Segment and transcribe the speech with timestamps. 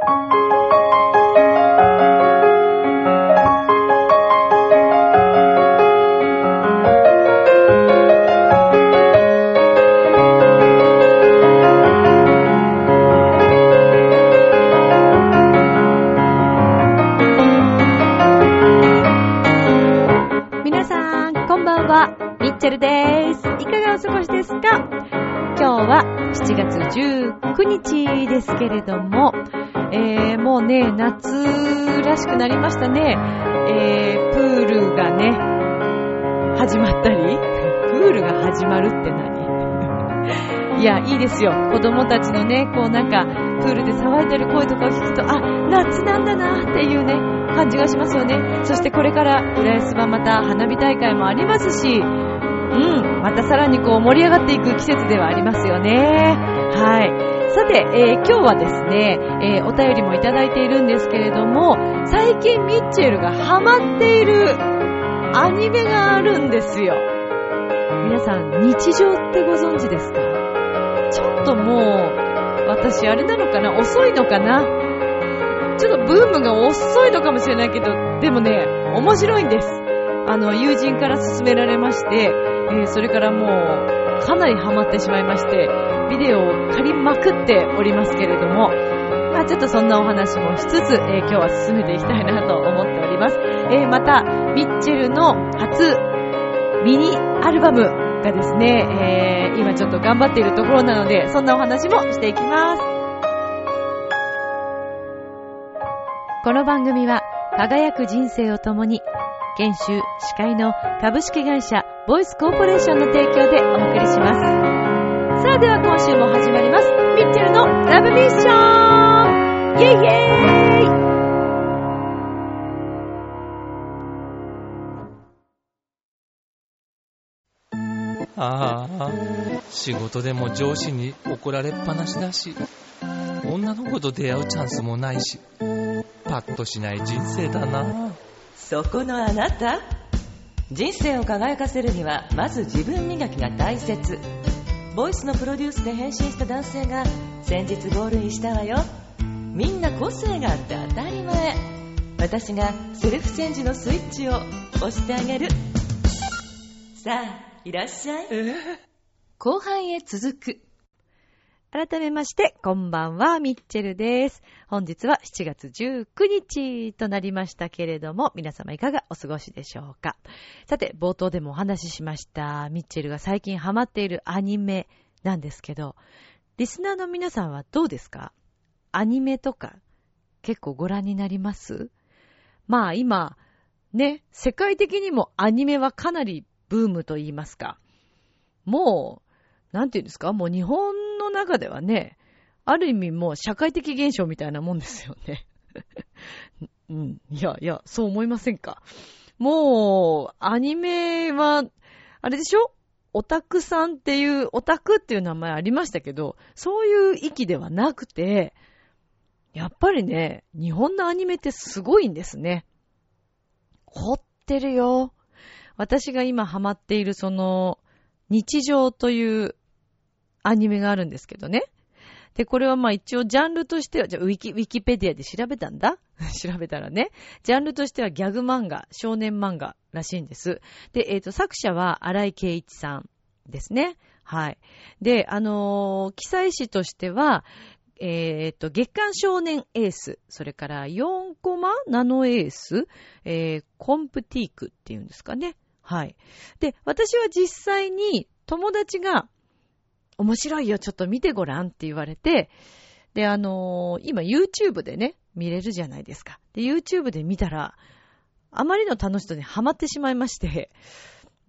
[0.00, 0.06] 皆
[20.84, 22.36] さん、こんばんは。
[22.40, 23.40] ミッチェルです。
[23.40, 24.88] いかがお過ごしですか？
[25.56, 26.04] 今日は
[26.34, 29.32] 7月19日ですけれども、
[30.58, 31.30] もうね、夏
[32.02, 33.16] らしくなりましたね。
[33.70, 35.30] えー、プールがね、
[36.58, 37.38] 始まったり、
[37.92, 40.80] プールが始まるって何？
[40.80, 41.52] いや、いいですよ。
[41.72, 43.24] 子供たちのね、こうなんか、
[43.62, 45.38] プールで騒いでる声とかを聞くと、あ、
[45.70, 47.14] 夏なんだなっていうね、
[47.54, 48.64] 感じがしますよね。
[48.64, 55.94] そしてこれから、浦安はまた花火大会もありますし、うん、またさらにこう盛り上がっていく季節ではありますよね。
[56.74, 57.37] はい。
[57.54, 64.54] さて、えー今日はですね、えーお便りもいただいているんですけれども、最近ミッチェルがハマっている
[65.34, 66.94] アニメがあるんですよ。
[68.04, 70.18] 皆さん、日常ってご存知ですか？
[71.10, 71.80] ちょっともう、
[72.68, 73.76] 私あれなのかな？
[73.78, 74.64] 遅いのかな？
[75.78, 79.68] ちょっとブームが遅いのかもしれないけど、でもね、面白いんです。
[80.26, 85.68] あの、友人から勧められまして、えーそれからもう、かなりハマってしまいまして、
[86.10, 88.68] ビデオを借りまくっておりますけれども、
[89.32, 93.38] まあちょっとそんなお話もしつつ、えー今日は進めていきたいなと思っております。
[93.70, 94.22] えーまた、
[94.54, 95.96] ミッチェルの初
[96.84, 97.82] ミニアルバム
[98.22, 102.82] がですね、えー今ちょっと頑張っているところなので、そんなお話もしていきます。
[106.44, 107.22] この番組は、
[107.56, 109.02] 輝く人生を共に、
[109.56, 114.40] 研修、司会の株式会社、ボイスコーポレーションの提供でお送りします。
[115.42, 116.90] さあでは今週も始まります。
[117.14, 120.24] ミッチェルのラブミッションイェイイェ
[120.84, 120.98] イ
[128.38, 129.10] ああ、
[129.68, 132.54] 仕事でも上司に怒られっぱなしだし、
[133.44, 135.38] 女の子と出会うチャンスもないし、
[136.24, 138.14] パッとしない人生だな。
[138.56, 139.97] そこのあなた
[140.70, 144.18] 人生を輝かせるにはまず自分磨きが大切。
[144.94, 147.04] ボイスのプロデュースで変身した男性が
[147.42, 148.76] 先日ゴールインしたわよ。
[149.18, 151.56] みんな個性があって当たり前。
[152.18, 154.32] 私がセルフチェンジのスイッチを
[154.76, 155.48] 押してあげる。
[157.02, 158.26] さあいらっしゃい。
[159.38, 160.67] 後半へ続く。
[161.70, 164.42] 改めまして、こんばんは、ミッチェルです。
[164.68, 170.16] 本日は7月19日となりましたけれども、皆様いかがお過ごしでしょうか？
[170.66, 174.88] さて、冒頭でもお話ししました、ミッチェルが最近ハマっているアニメ
[175.22, 175.94] なんですけど、
[176.56, 178.32] リスナーの皆さんはどうですか？
[178.90, 179.76] アニメとか
[180.40, 181.90] 結構ご覧になります？
[182.66, 183.36] まあ今、
[183.92, 187.78] ね、世界的にもアニメはかなりブームと言いますか。
[188.64, 189.20] も
[189.74, 190.32] う、なんていうんですか？
[190.32, 190.94] もう日本
[191.30, 192.16] の中ではね、
[192.64, 195.46] ある意味もう社会的現象みたいなもんですよね。
[196.90, 197.20] うん。
[197.30, 198.82] いやいや、そう思いませんか？
[199.38, 201.64] もう、アニメは、
[202.20, 202.72] あれでしょ？
[203.12, 208.54] オタクさんっていう、オタクっていう名前ありましたけど、そういう域ではなくて、
[209.54, 212.66] やっぱりね、日本のアニメってすごいんですね。
[213.86, 215.14] 凝ってるよ。
[215.76, 217.78] 私が今ハマっているその、
[218.28, 219.54] 日常という
[220.42, 221.62] アニメがあるんですけどね。
[222.34, 225.98] で、これはまあ一応ジャンルとしては、じゃあウィキ、ウィキペディアで調べたんだ？
[226.40, 227.10] 調べたらね。
[227.42, 230.60] ジャンルとしてはギャグ漫画、少年漫画らしいんです。
[230.92, 233.10] で、えっ、と、作者は荒井圭一さん
[233.48, 233.96] ですね。
[234.22, 234.58] はい。
[235.00, 237.44] で、あのー記載誌としては、
[238.00, 242.86] えっ、と、月刊少年エース、それから4コマナノエース、
[243.24, 245.56] えーコンプティークっていうんですかね。
[245.82, 246.14] はい。
[246.60, 249.28] で、私は実際に友達が、
[250.18, 252.50] 面白いよ、ちょっと見てごらんって言われて、
[253.14, 256.40] で、あのー今 YouTube でね、見れるじゃないですか。
[256.52, 257.76] で、YouTube で見たら、
[258.50, 260.70] あまりの楽しさにハマってしまいまして、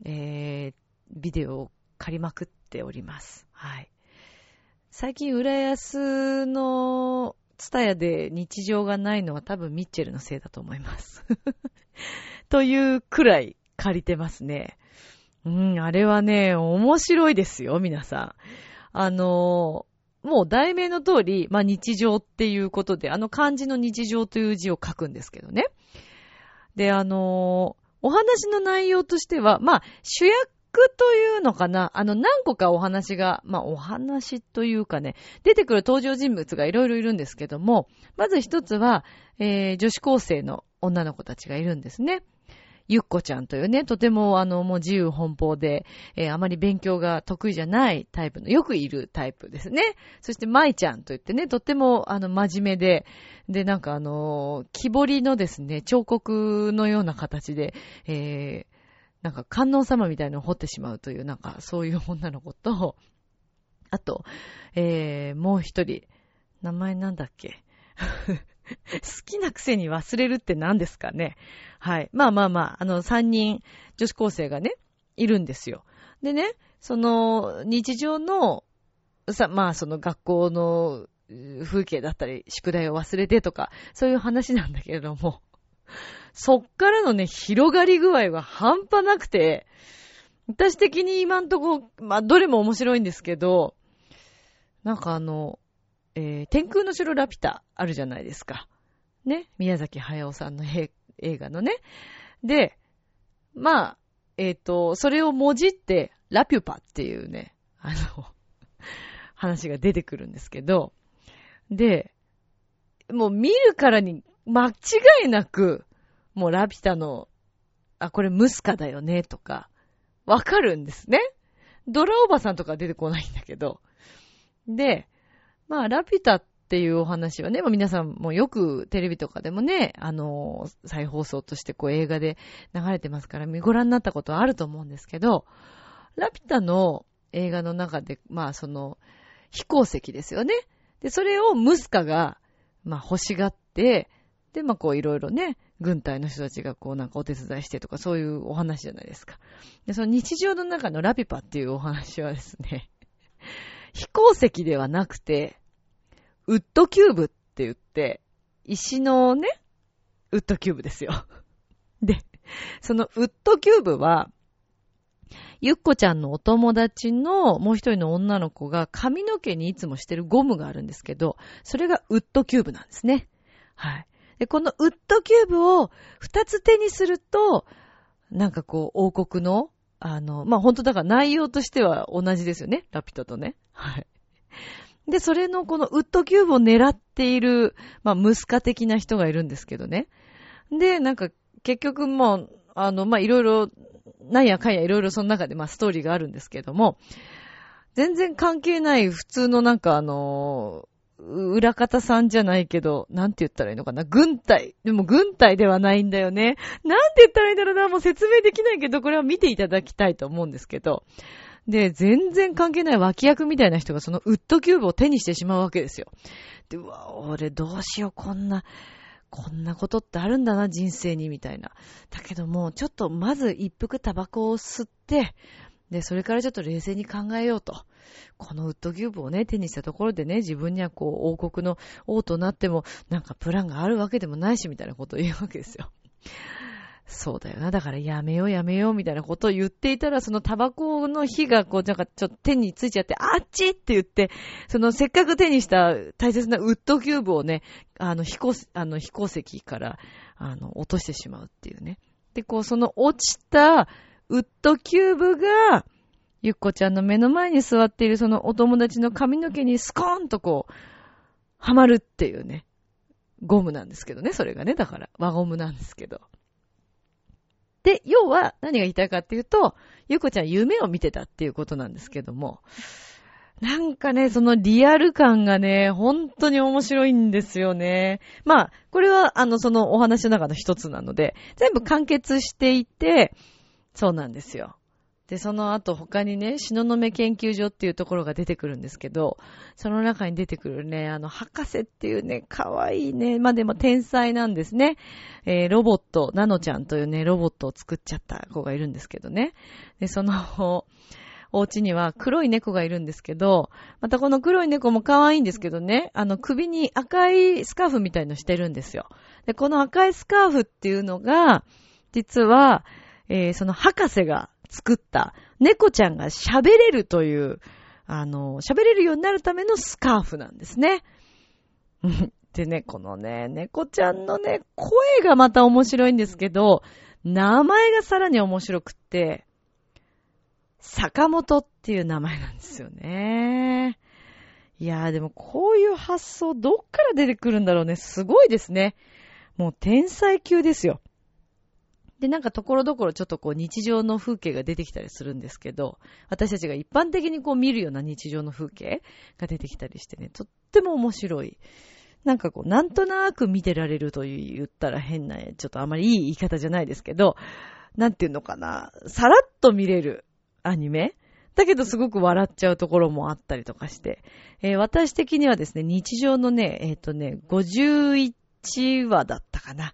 [0.05, 0.73] えー、
[1.11, 3.47] ビデオを借りまくっております。
[3.51, 3.89] はい。
[4.91, 11.25] 最近、浦安のツタヤで日常がないのは多分ミッチェルのせいだと思います。
[12.49, 14.77] というくらい借りてますね。
[15.45, 18.35] うん、あれはね、面白いですよ、皆さん。
[18.91, 19.85] あの
[20.23, 25.65] もう題名の通り、まあ日常っていうことで、あの漢字の日常という字を書くんですけどね。
[26.75, 30.49] で、あのお話の内容としては、まあ主役
[30.97, 37.87] というのかなあの、何個かお話が、まあ、お話というかね、出てくる登場人物がいろいろいるんですけども、
[38.17, 39.03] まず一つは、
[39.39, 42.21] えー、女子高生の女の子たちがいるんですね。
[42.89, 49.95] ゆっこちゃんというね、とてもあの、もう自由奔放で、えー、あまり勉強が得意じゃないタイプの、よくいるタイプですね。
[50.21, 53.05] そして、まいちゃんといってね、とてもあの、真面目で、
[53.47, 57.75] で、なんかあの、木彫りのですね、彫刻のような形で、
[58.07, 58.75] えー、
[59.21, 62.95] なんか観音様みたいなのを彫ってしまうという、なんかそういう女の子と、
[63.91, 64.23] あと、
[64.75, 66.03] えー、もう一人、
[66.63, 67.63] 名前なんだっけ？
[68.69, 71.37] 好きなくせに忘れるって何ですかね？
[71.79, 72.09] はい。
[72.13, 73.61] まあまあまあ、あの、三人
[73.97, 74.75] 女子高生がね、
[75.17, 75.83] いるんですよ。
[76.21, 78.63] でね、その、日常の、
[79.31, 81.07] さ、まあその学校の
[81.63, 85.41] 風景だったり、宿題を忘れてとか、そういう話なんだけれども、
[86.33, 89.65] そっからのね、広がり具合は半端なくて、
[90.47, 93.75] 私的に今んとこ、まあ、どれも面白いんですけど、
[94.83, 95.59] なんかあの、
[96.15, 98.67] えー、天空の城ラピュタあるじゃないですか。
[99.25, 99.49] ね。
[99.57, 100.91] 宮崎駿さんの映
[101.21, 101.73] 映画のね。
[102.43, 102.77] で、
[103.53, 103.97] まあ、
[104.37, 108.25] えっ、ー、と、それをもじって、ラピュパっていうね、あの
[109.35, 110.93] 話が出てくるんですけど、
[111.71, 112.13] で、
[113.11, 114.73] もう見るからに間違
[115.25, 115.85] いなく、
[116.35, 117.27] もうラピュタの、
[117.97, 119.69] あ、これムスカだよね、とか、
[120.25, 121.19] わかるんですね。
[121.87, 123.81] ドラおばさんとか出てこないんだけど。
[124.67, 125.07] で、
[125.67, 132.37] まあ、ラピュタっっていうお話はね、まあ、皆さんもよくテレビとかでもね、あの、再放送としてこう映画で
[132.75, 135.45] 流れてますから、ご覧になったことはあると思うんですけど、
[136.15, 138.99] ラピュタの映画の中で、まあ、その、
[139.49, 140.53] 飛行石ですよね。
[141.01, 142.37] で、それをムスカが、
[142.83, 144.07] まあ、欲しがって、
[144.53, 149.39] で、まあ、こういろいろね、軍隊の人たちがこうなんかお手伝いしてとかそういうお話じゃないですか。
[149.87, 152.91] で、その日常の中のラピュパっていうお話はですね、
[153.93, 155.59] 飛行石ではなくて、
[156.49, 158.21] ウッドキューブって言って、
[158.65, 159.47] 石のね、
[160.31, 161.11] ウッドキューブですよ。
[162.01, 162.17] で、
[162.81, 164.31] そのウッドキューブは、
[165.61, 173.27] ゆっこちゃんのお友達のもう一人の女の子が髪の毛にいつもしてるゴムがあるんですけど、それがウッドキューブなんですね。
[173.75, 174.07] はい。
[174.39, 177.67] で、このウッドキューブを二つ手にすると、
[178.31, 179.69] なんかこう、王国の、
[179.99, 182.87] あの、まあ、本当だから内容としては同じですよね。
[182.89, 183.55] ラピュタとね。
[183.71, 184.07] はい。
[185.09, 190.07] で、それのこのウッドキューブを狙っている、まあ、ムスカ的な人がいるんですけどね。
[190.71, 191.29] で、なんか、
[191.63, 193.69] 結局もう、あの、まあ、いろいろ、
[194.21, 196.97] なんやかんやいろいろその中で、まあ、ストーリーがあるんですけども、
[197.95, 204.75] 全然関係ない普通のなんかあの裏方さんじゃないけど、なんて言ったらいいのかな軍隊。
[204.85, 206.55] でも軍隊ではないんだよね。
[206.85, 207.89] なんて言ったらいいんだろうな。
[207.89, 211.03] もう説明できないけど、これは見ていただきたいと思うんですけど。
[211.69, 216.07] で、全然関係ない脇役みたいな人がそのウッドキューブを手にしてしまうわけですよ。
[216.69, 218.63] で、うわ、俺どうしよう、こんな、
[219.29, 221.71] こんなことってあるんだな、人生に、みたいな。
[222.09, 225.35] だけども、ちょっとまず一服タバコを吸って、
[225.91, 227.85] で、それからちょっと冷静に考えようと。
[228.37, 231.77] このウッドキューブをね、手にしたところでね、自分にはこう、王国の
[232.07, 235.91] 王となっても、なんかプランがあるわけでもないし、みたいなことを言うわけですよ。
[237.11, 237.71] そうだよな。
[237.71, 244.29] だからやめようやめようみたいなことを言っていたら、そのタバコの火がこう、なんかちょっと手についちゃって、あっちって言って、
[244.67, 247.63] そのせっかく手にした大切なウッドキューブをね、
[247.97, 249.97] あの飛行、あの飛行石から、
[250.37, 251.97] あの、落としてしまうっていうね。
[252.35, 253.87] で、こう、その落ちた
[254.29, 255.85] ウッドキューブが、
[256.43, 260.73] ゆっこちゃんの目の前に座っているそのお友達の髪の毛にスコーンとこう、
[261.57, 262.65] はまるっていうね。
[263.41, 264.75] ゴムなんですけどね、それがね。
[264.75, 266.21] だから、輪ゴムなんですけど。
[267.83, 269.75] で、要は何が言いたいかっていうと、
[270.07, 272.59] ゆうこちゃん夢を見てたっていうことなんですけども、
[273.61, 278.21] なんかね、そのリアル感がね、本当に面白いんですよね。
[278.45, 283.33] まあ、これはあの、そのお話の中の一つなので、全部完結していて、
[283.93, 284.77] そうなんですよ。
[285.29, 289.37] で、その後他にね、篠目研究所っていうところが出てくるんですけど、
[289.75, 294.97] その中に出てくるね、あの、博士っていうね、可愛いね、まあ、でも天才なんですね。
[295.45, 299.53] えー、ロボット、ナノちゃんというね、ロボットを作っちゃった子がいるんですけどね。
[299.99, 300.33] で、その、
[301.51, 303.69] お家には黒い猫がいるんですけど、
[304.01, 309.07] またこの黒い猫も可愛いんですけどね、あの首に赤いスカーフみたいのしてるんですよ。
[309.45, 311.63] で、この赤いスカーフっていうのが、
[312.11, 312.83] 実は、
[313.29, 317.59] えー、その博士が作った猫ちゃんが喋れるという、
[318.05, 321.03] あの、喋れるようになるためのスカーフなんですね。
[322.53, 326.83] でね、このね、猫ちゃんのね、声がまた面白いんですけど、
[327.23, 329.45] 名前がさらに面白くって、
[330.79, 333.99] 坂本っていう名前なんですよね。
[334.79, 337.97] いやーでもこういう発想どっから出てくるんだろうね。
[337.97, 338.95] すごいですね。
[339.57, 341.01] もう天才級ですよ。
[342.19, 345.97] で、なんかところどころちょっとこう日常の風景が出てきたりするんですけど、
[346.29, 349.01] 私たちが一般的にこう見るような日常の風景
[349.37, 351.57] が出てきたりしてね、とっても面白い。
[352.25, 357.37] なんかこう、なんとなく見てられると言ったら変な、ちょっとあまりいい言い方じゃないですけど、
[357.95, 360.25] なんていうのかな、さらっと見れる
[360.63, 361.15] アニメ？
[361.55, 364.23] だけどすごく笑っちゃうところもあったりとかして、
[364.61, 368.33] えー、私的にはですね、日常のね、えっ、ー、とね、51
[369.07, 369.93] 話だったかな。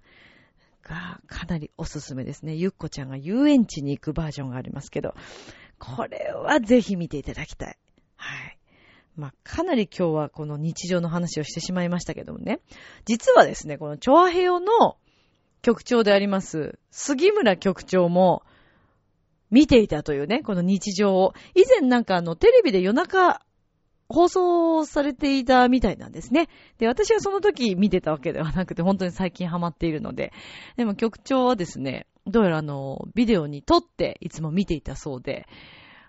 [0.86, 2.56] が、かなりおすすめですね。
[2.56, 5.16] ゆっこちゃんが遊園地に行くバージョンがありますけど、
[5.80, 7.78] これはぜひ見ていただきたい。
[8.16, 8.58] はい。
[9.16, 12.60] まあ、かなり今日はこの日常の話をしてしまいましたけどもね。
[13.06, 14.98] 実はですね、このチョアヘヨの
[15.62, 18.44] 局長であります、杉村局長も
[19.52, 21.34] 見ていたというね、この日常を。
[21.56, 23.45] 以前なんかあの、テレビで夜中
[24.08, 26.48] 放送されていたみたいなんですね。
[26.78, 30.32] で、私はその時見てたわけではなくて、本当に最近ハマっているので。
[30.78, 35.48] でも局長はですね、どうやらあの、ビデオに撮っていつも見ていたそうで、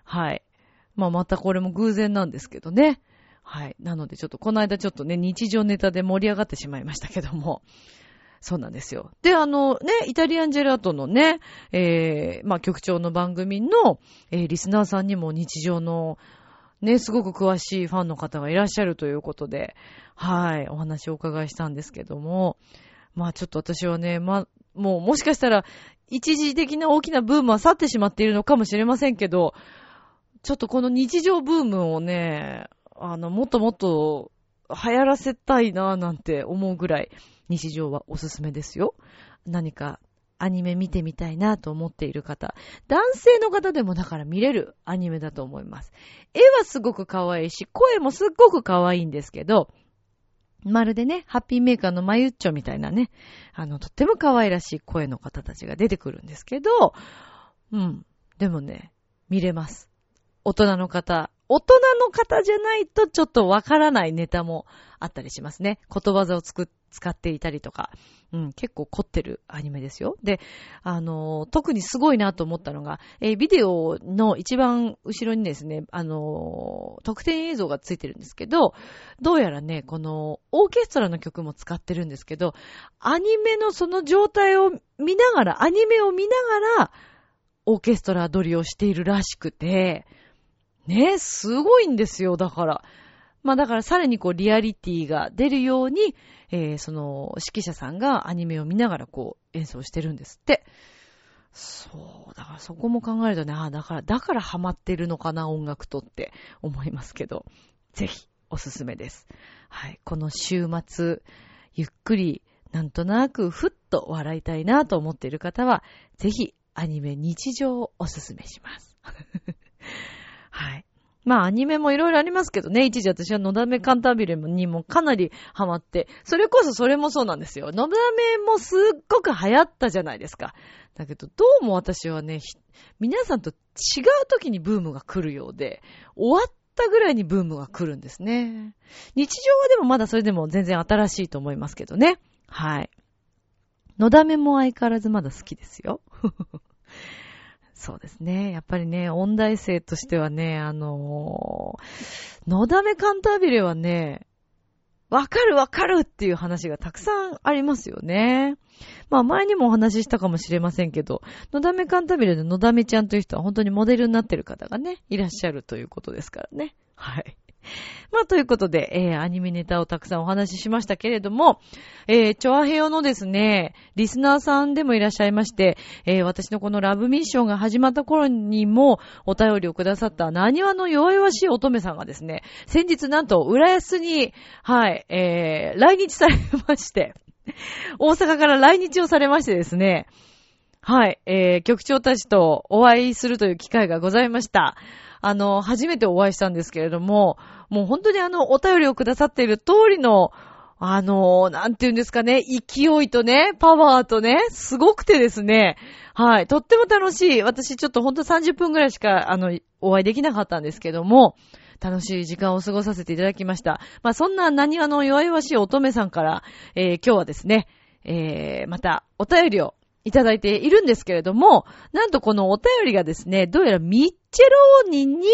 [0.03, 0.43] はい。
[0.95, 2.99] まあ、またこれも偶然なんですけどね。
[3.43, 3.75] はい。
[3.79, 7.61] なのでちょっとこの間ちょっとね、日常ネタで盛り上がってしまいましたけども。
[8.41, 9.11] そうなんですよ。
[9.21, 11.39] で、あのね、イタリアンジェラートのね、
[11.71, 13.99] えー、まあ局長の番組の、
[14.31, 16.17] えー、リスナーさんにも日常の
[16.81, 19.75] ね、すごく詳しいファンの方がいらっしゃるということで、
[20.15, 22.57] はい、お話をお伺いしたんですけども、
[23.15, 25.65] まあちょっと私はね、まあ、もうもしかしたら
[26.09, 29.53] 一時的な大きなブームは去ってしまっているのかもしれませんけど、
[30.43, 34.31] ちょっとこの日常ブームをね、あの、もっともっと
[34.69, 37.09] 流行らせたいなぁなんて思うぐらい、
[37.49, 38.93] 日常はおすすめですよ。
[39.45, 39.99] 何か
[40.39, 42.53] アニメ見てみたいなと思っている方。
[42.87, 45.91] 男性の方でもだから見れるアニメだと思います。
[46.33, 49.73] 絵はすごく可愛いし、声もすっごく可愛いんですけど、
[50.63, 53.09] まるでね、ハッピーメーカーのマユッチョみたいなね、
[53.53, 56.93] あの、とっても可愛らしい声の方たちが出てくるんですけど、
[57.71, 58.05] うん。
[58.37, 58.91] でもね、
[59.29, 59.89] 見れます。
[60.43, 64.65] 大人の方、大人の方じゃないとちょっとわからないネタも
[64.99, 65.79] あったりしますね。
[65.89, 67.91] 言葉座を作っ使っていたりとか、
[68.33, 70.17] うん、結構凝ってるアニメですよ。
[70.23, 70.39] で、
[70.83, 78.73] あの、特にすごいなと思ったのが、えー、ビデオの一番後ろにですね、あの、特典映像がついてるんですけど、
[79.21, 82.53] どうやらね、この、オーケストラの曲も使ってるんですけど、
[82.99, 86.35] アニメのその状態を見ながら、アニメを見な
[86.75, 86.91] がら、
[87.65, 90.05] オーケストラ撮りをしているらしくて、
[90.87, 92.83] ね、すごいんですよ、だから。
[93.43, 96.15] まあだからさらにこうリアリティが出るように、
[96.51, 100.65] えー、その指揮者さんがアニメを見ながらこう演奏してるんですって。
[101.51, 107.45] そう、だからそこも考えるとね、ああ、だから、だからハマってるのかな、音楽とって思いますけど、
[107.93, 109.27] ぜひおすすめです。
[109.69, 111.21] はい、この週末、
[111.73, 115.83] ゆっくり、なんとなくふっと笑いたいなと思っている方は、
[116.17, 118.97] ぜひアニメ日常をおすすめします。
[120.51, 120.85] はい。
[121.27, 127.71] まあアニメもいろいろありますけどね、一時私はのだめカンタービレにもかなりハマって、それこそそれもそうなんですよ。
[127.73, 128.79] のだめもすっ
[129.09, 130.55] ごく流行ったじゃないですか。
[130.95, 132.39] だけどどうも私はね、
[133.01, 133.55] 皆さんと違う
[134.29, 135.81] 時にブームが来るようで、
[136.15, 138.73] 終わったぐらいにブームが来るんですね。
[139.15, 142.21] 日常はでもまだそれでも全然新しいと思いますけどね。
[142.47, 142.89] はい。
[143.99, 145.99] のだめも相変わらずまだ好きですよ。
[147.77, 148.51] そうですね。
[148.51, 154.25] やっぱりね、音大生としてはね、あのー、のだめカンタービレはね、
[155.09, 158.57] わかるわかるっていう話がたくさんありますよね。
[159.09, 161.21] まあ前にもお話ししたかもしれませんけど、
[161.53, 166.75] のだめカンタービレののだめちゃんという人は本当にモデルになってる方がね、いらっしゃるということですからね。
[166.95, 167.37] はい。
[168.11, 171.59] まあ、ということで、えー、アニメネタをたくさんお話ししましたけれども、
[172.07, 184.33] えー、チョアヘヨのですね、リスナーさんでもいらっしゃいまして、えー、私のこのラブミッションが始まった頃にもお便りをくださった何話の弱々しい乙女さんがですね、先日なんと浦安に、
[184.63, 186.35] はい、えー、来日され
[186.67, 187.13] まして、
[187.99, 190.07] 大阪から来日をされましてですね、
[190.81, 194.77] はい、えー、局長たちとお会いするという機会がございました。
[195.27, 197.37] あの、初めてお会いしたんですけれども、
[197.69, 200.31] もう本当にあの、お便りをくださっている通りの、
[200.79, 205.75] あの、なんて言うんですかね、勢いとね、パワーとね、すごくてですね、
[206.13, 207.41] はい、とっても楽しい。
[207.41, 211.35] 私ちょっとほんと30分ぐらいしか、あの、お会いできなかったんですけども、
[211.81, 213.81] 楽しい時間を過ごさせていただきました。
[214.03, 216.43] まあ、そんな何話の弱々しい乙女さんから、
[216.75, 217.67] えー、今日はですね、
[218.05, 219.73] えー、またお便りを
[220.07, 225.25] いただいているんですけれども、なんとこのお便りがですね、どうやらミッチェローニに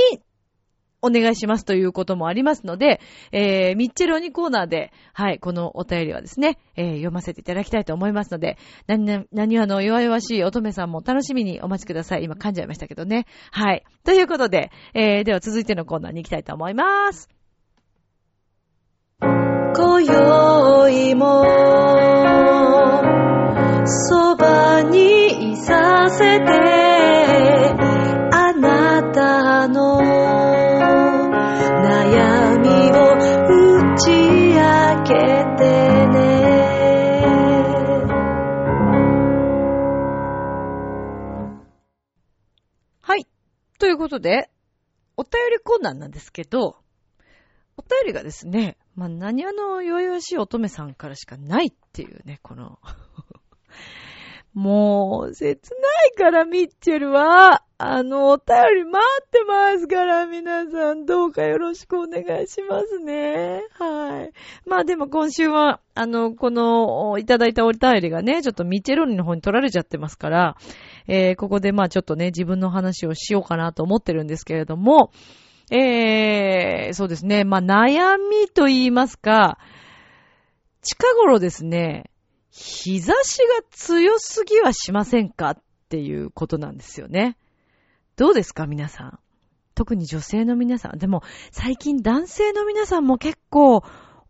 [1.03, 2.99] お願いしますということもありますので、
[3.31, 12.23] えー、ミッチェローニコーナーで、はい、このお便りはですね、えー、読ませていただきたいと思いますので、何、何話の弱々しい乙女さんも楽しみにお待ちください。
[12.23, 13.27] 今噛んじゃいましたけどね。
[13.51, 13.83] はい。
[14.03, 17.42] ということで、えー、では続いてのコーナーに行きたいと思います。
[26.39, 26.43] て、
[28.31, 29.99] あなたの
[31.83, 33.15] 悩みを
[33.93, 34.61] 打ち明
[35.03, 35.13] け
[35.57, 35.63] て
[36.07, 36.13] ね
[43.01, 43.27] はい。
[43.79, 44.49] ということで、
[45.17, 46.77] お便りコーナーなんですけど、
[47.77, 52.79] お便りがですね、まあ、何あの弱々しい乙女さんからしかないっていうね、この
[54.53, 57.63] もう、切ないから、ミッチェルは。
[57.79, 63.63] あの、お便り待ってますから、皆さん、どうかよろしくお願いしますね。
[63.77, 64.31] はい。
[64.65, 70.55] まあでも今週は、あの、この、いただいたお便りがね、ちょっとミッチェロニの方に取られちゃってますから、
[71.07, 75.11] えー、ここでまあちょっとね、自分の話をしようかなと思ってるんですけれども、
[75.71, 79.57] えー、そうですね、まあ悩みと言いますか、
[80.81, 82.11] 近頃ですね、
[82.55, 85.57] 日差しが強すぎはしませんかっ
[85.89, 87.35] ていうことなんですよね。
[88.15, 89.19] どうですか皆さん。
[89.73, 90.99] 特に女性の皆さん。
[90.99, 93.83] でも、最近男性の皆さんも結構、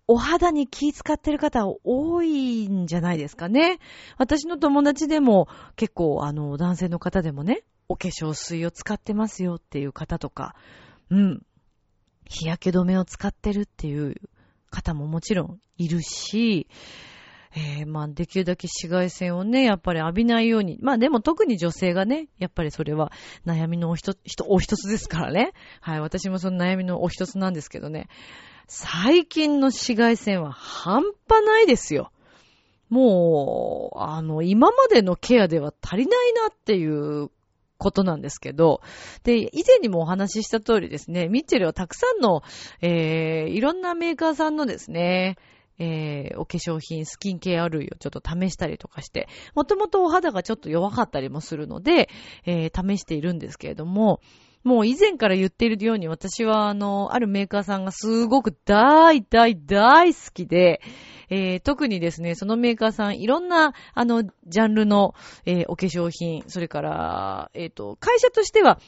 [0.07, 3.79] お肌に気使ってる方多いんじゃないですかね。
[4.17, 10.55] 私の友達でも結構あの男性の方でもね、お化粧水を使ってますよっていう方とか、
[11.09, 11.45] うん。
[12.25, 14.15] 日焼け止めを使ってるっていう
[14.69, 16.67] 方ももちろんいるし、
[17.55, 20.79] えー、まあ、できるだけ紫外線をね、やっぱり浴びないように。
[20.81, 23.11] まあ、でも特に女性がね、やっぱりそれは
[23.45, 25.53] 悩みのお一つ、お一つですからね。
[25.79, 28.07] はい、私もその悩みのお一つなんですけどね。
[28.67, 32.11] 最近の紫外線は半端ないですよ。
[32.89, 37.29] もう、あの、今までのケアでは足りないなっていう
[37.77, 38.81] ことなんですけど、
[39.23, 42.41] で、以前にもお話しした通りですね、ミッチェルはたくさんの、
[42.81, 45.37] えー、いろんなメーカーさんのですね、
[45.79, 52.09] えー、お化粧品、スキンケア類をちょっと試したりとかして、もともとお肌がちょっと弱かったりもするので、
[52.45, 54.21] えー、試しているんですけれども、
[54.63, 60.81] もう以前から言っているように私はあの、あるメーカーさんがすごく大大大好きで、
[61.29, 68.79] えー、特にですね、そのメーカーさんいろんなあの、ジャンルの、えー、お化粧品、それから、えっ、ー、と、会社としては、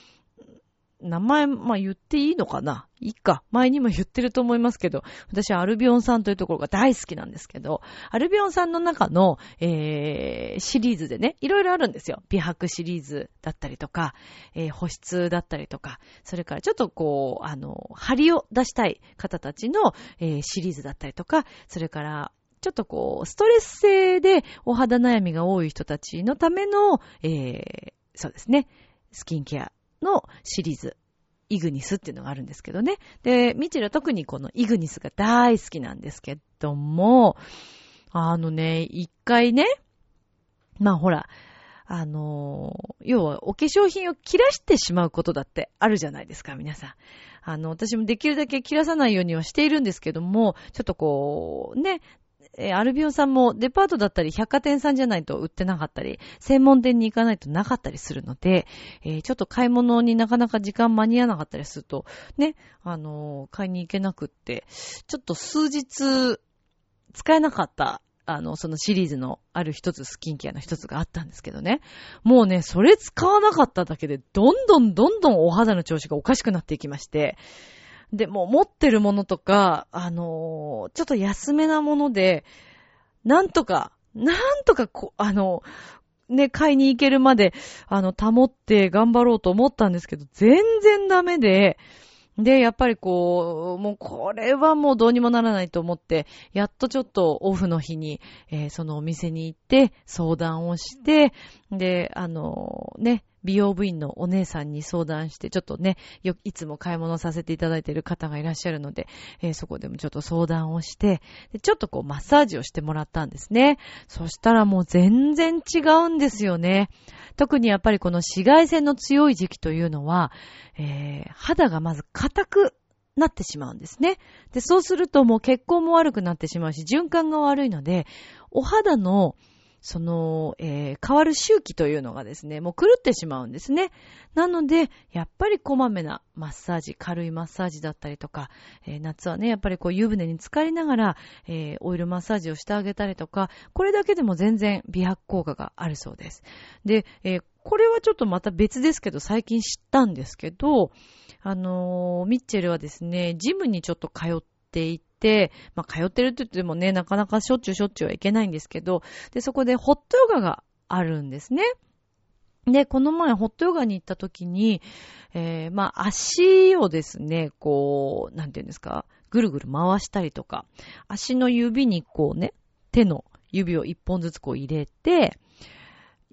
[1.05, 2.87] 名前、まあ、言っていいのかな？
[2.99, 3.43] いいか。
[3.51, 12.23] 前にも言ってると思いますけど、私はアルビオンさんというところが大好きなんですけど、アルビオンさんの中の、えー、シリーズでね、いろいろあるんですよ。
[12.29, 14.15] 美白シリーズだったりとか、
[14.55, 28.67] えー、保湿だったりとか、それからちょっとこう、あの、張りを出したい方たちの、えー、シリーズだったりとか、それから、ちょっとこう、ストレス性でお肌悩みが多い人たちのための、えー、そうですね、
[29.11, 29.71] スキンケア
[30.05, 30.95] のシリーズ、
[31.49, 32.97] イグニスっていうのがあるんですけどね。
[33.23, 37.35] で、ミチルは特にこのイグニスが大好きなんですけども、
[38.11, 39.65] あのね、一回ね、
[40.79, 41.27] まあほら、
[41.87, 46.93] あの、要はお化粧品を切らしてしまうことだってあるじゃないですか、皆さん。
[47.43, 52.01] あの、私もできるだけ切らさないようにはしているんですけども、ちょっとこう、ね、
[52.57, 58.67] えー、アルビオンさんもデパートだったり百貨店さんじゃないと売ってなかったり、専門店に行かないとなかったりするので、
[59.03, 62.05] えー、ちょっと買い物になかなか時間間に合わなかったりすると、
[62.37, 64.65] ね、あのー、買いに行けなくって、
[65.07, 66.39] ちょっと数日
[67.13, 71.81] 使えなかったあの、そのシリーズのある一つスキンケアの一つがあったんですけどね。
[72.23, 77.37] もうね、それ使わなかっただけで、どんどんどんどんお肌の調子がおかしくなっていきまして、
[78.13, 82.43] で、も持ってるものとか、あのー、ちょっと安めなもので、
[83.23, 85.63] なんとか、なんとかこ、あの、
[86.29, 87.53] ね、買いに行けるまで、
[87.87, 91.77] あの、保って頑張ろうと思ったんですけど、全然ダメで、
[92.37, 98.19] で、やっぱりこう、もうこれはもうどうにもならないと思って、やっとちょっとオフの日に、
[98.51, 101.31] えー、そのお店に行って相談をして、
[101.71, 109.07] で、あのね、美容部員のお姉さんに相談して、ちょっとね、よ、いつも買い物させていただいている方がいらっしゃるので、
[109.41, 111.21] えー、そこでもちょっと相談をして、
[111.53, 113.77] で、ちょっとこうマッサージをしてもらったんですね。
[114.07, 116.89] そしたらもう全然違うんですよね。
[117.37, 120.31] 特にやっぱりこの紫外線の強い時期というのは、
[120.77, 122.73] えー、肌がまず硬く
[123.15, 124.17] なってしまうんですね。
[124.51, 128.05] で、そうするともう血行も悪くなってしまうし、循環が悪いので、
[128.51, 129.35] お肌の
[129.85, 133.91] その、えー、変わる周期というのがですね、もう狂ってしまうんですね。
[134.33, 138.49] なので、やっぱりこまめなマッサージ、軽いマッサージだったりとか、
[138.87, 141.17] えー、夏はね、やっぱりこう湯船に浸かりながら、
[141.47, 146.41] えー、オイルマッサージをしてあげたりとか、これだけでも全然美白効果があるそうです。
[146.83, 150.89] で、えー、これはちょっとまた別ですけど、最近知ったんですけど、
[151.41, 161.63] あのー、ミッチェルはですね、ジムにちょっと通ってていて、て、まあ、通ってるって言ってもね、なかなかしょっちゅうしょっちゅうはいけないんですけど、で、そこでホットヨガがあるんですね。
[162.67, 164.83] で、この前ホットヨガに行った時に、
[165.33, 170.65] えー、まあ、足をですね、こう、なんていうんですか、ぐるぐる回したりとか、
[171.07, 172.53] 足の指にこうね、
[172.91, 175.39] 手の指を一本ずつこう入れて、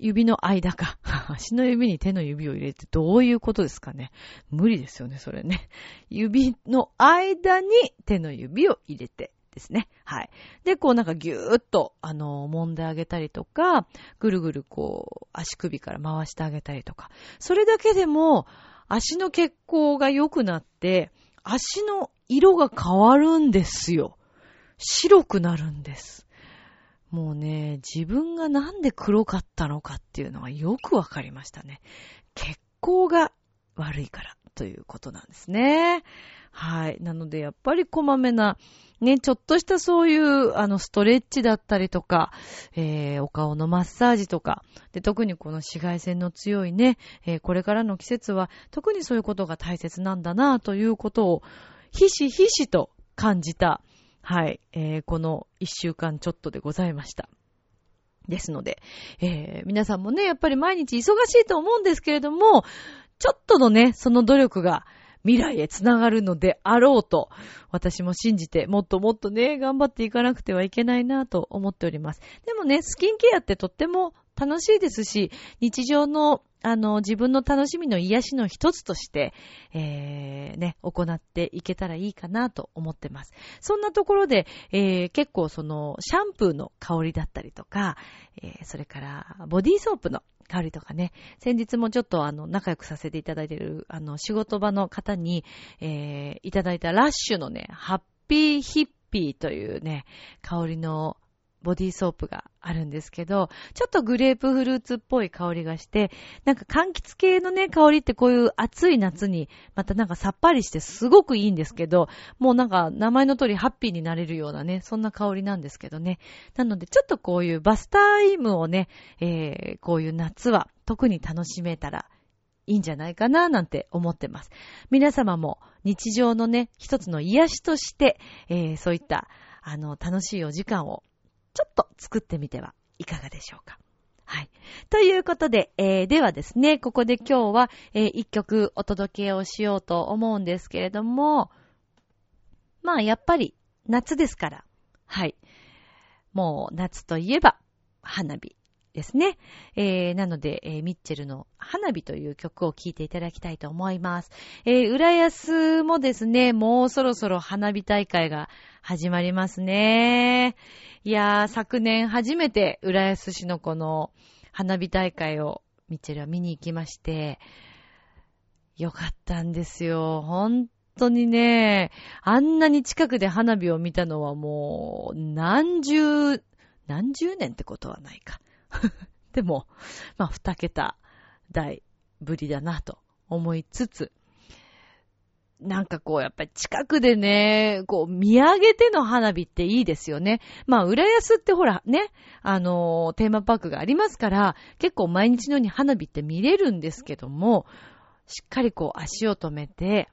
[0.03, 0.99] 指の間か。
[1.31, 4.11] 足の指に手の指を入れてどういうことですかね。
[4.51, 5.69] 無理ですよね、それね。
[6.11, 7.69] 指の間に
[8.05, 9.89] 手の指を入れてですね。
[10.05, 10.31] はい。
[10.65, 13.87] で、こうなんかぎゅーっと、あの、揉んであげたりとか、
[14.19, 17.09] ぐるぐるこう、足首から回してあげたりとか。
[17.39, 18.47] それだけでも、
[18.89, 21.13] 足の血行が良くなって、
[21.45, 24.19] 足の色が変わるんですよ。
[24.79, 26.27] 白くなるんです。
[27.13, 31.83] もうね、自分がなんで黒かったのかっていうのはよくわかりましたね。
[32.35, 33.33] 血行が
[33.77, 36.05] 悪いからということなんですね。
[36.51, 36.99] はい。
[37.03, 38.57] なので、やっぱりこまめな、
[39.01, 42.33] ね、ちょっとしたそういう、あの、ストレッチだったりとか、
[42.75, 46.97] えー、お顔のマッサージとか、で、特にこの紫外線の強いね、
[47.27, 51.43] えー、これからの季節は、特にそういうことが大切なんだな、ということを、
[51.91, 53.83] ひしひしと感じた、
[54.23, 57.29] はい、えー、この一週間ちょっとでございました。
[58.29, 58.81] ですので、
[59.21, 62.63] えー、皆さんもね、やっぱり毎日忙しいと思うんですけれども、
[63.19, 64.85] ちょっとのね、その努力が
[65.25, 67.31] 未来へつながるのであろうと、
[67.71, 72.21] 私も信じて、もっともっとね、頑張っていかなくてはいけないなと思っております。
[72.47, 79.33] でもね、スキンケアってとっても楽しいですし、日常のあの、自分の楽しみの癒しの一つとして、
[79.75, 83.33] えー、ね、行っていけたらいいかなと思ってます。
[83.61, 87.97] そんなところで、えー、結構その、シャンプーの香りだったりとか、
[88.43, 95.45] えー、それから、ボディーソープの香りとかね、先日もちょっとあの、仲良くさせていただいている、あの、仕事場の方に、
[95.81, 100.05] えー、いただいたラッシュのね、ハッピーヒッピーというね、
[100.43, 101.17] 香りの
[101.63, 106.11] ボディーソープがあるんですけど、ちょっとグレープフルーツっぽい香りがして、
[106.45, 116.19] なんか柑橘系のね、香りってこういう暑い夏に、またなんかさっぱりしてすごくいいんですけど、もうなんか名前の通りハッピーになれるようなね、そんな香りなんですけどね。
[116.57, 118.89] なのでちょっとこういうバスタイムをね、
[119.21, 122.07] えー、こういう夏は特に楽しめたら
[122.67, 124.51] いいんじゃないかななんて思ってます。
[124.91, 129.29] 皆様も日常のね、一つの癒しとして、えー、そういった、
[129.63, 131.03] あの、楽しいお時間を
[131.55, 133.79] ちょっと作ってみてはいかがでしょうか。
[134.25, 134.51] はい。
[134.89, 141.51] ということで、えー、ではですね、ここで今日は、えー、一曲お届けをしようと思うんですけれども、
[142.83, 143.55] まあ、やっぱり
[143.87, 144.65] 夏ですから、
[145.07, 145.35] はい。
[146.33, 147.59] もう夏といえば
[148.01, 148.57] 花火
[148.95, 149.39] ですね。
[149.77, 154.31] えー、なので、えー、ミッチェルの花火という曲を聴いていただきたいと思います。
[154.65, 158.49] えー、浦安もですね、もうそろそろ花火大会が
[158.83, 160.57] 始まりますね。
[161.05, 164.13] いやー、昨年初めて浦安市のこの
[164.53, 167.41] 花火大会をミッチェルは見に行きまして、
[168.77, 170.23] よかったんですよ。
[170.23, 171.91] 本当にね、
[172.23, 176.41] あんなに近くで花火を見たのはもう何十、
[176.87, 178.41] 何十年ってことはないか。
[179.35, 179.67] でも、
[180.19, 180.97] まあ、二桁
[181.51, 181.83] 台
[182.21, 184.13] ぶりだなと思いつつ、
[185.63, 190.41] なんかこう、やっぱり近くでね、こう、見上げての花火っていいですよね。
[190.67, 192.11] まあ、浦安ってほら、ね、
[192.43, 197.67] あのー、テーマパークがありますから、結構毎日のように花火って見れるんですけども、
[198.27, 200.09] しっかりこう、足を止めて、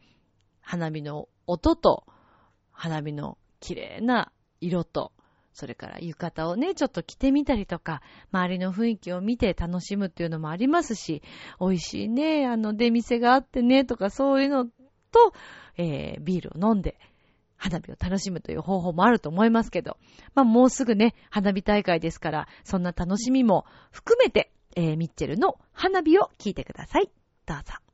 [0.61, 2.05] 花火の音と、
[2.71, 4.31] 花火の綺麗な
[4.61, 5.11] 色と、
[5.53, 11.21] それから浴衣をね、ちょっと着てみたりとか、周りの雰囲気を見て楽しむっていうのもありますし、
[11.59, 14.67] 美味しいね、あの出店があってね、とかそういうの
[15.11, 15.33] と、
[15.77, 16.97] えー、ビールを飲んで、
[17.57, 19.97] 花火を楽しむという方法もあると思いますけど、
[20.33, 27.11] まあもうすぐね、花火大会ですから、そんな楽しみも含めて、えー、ミッチェルの花火を聞いてください。
[27.45, 27.88] どうぞ。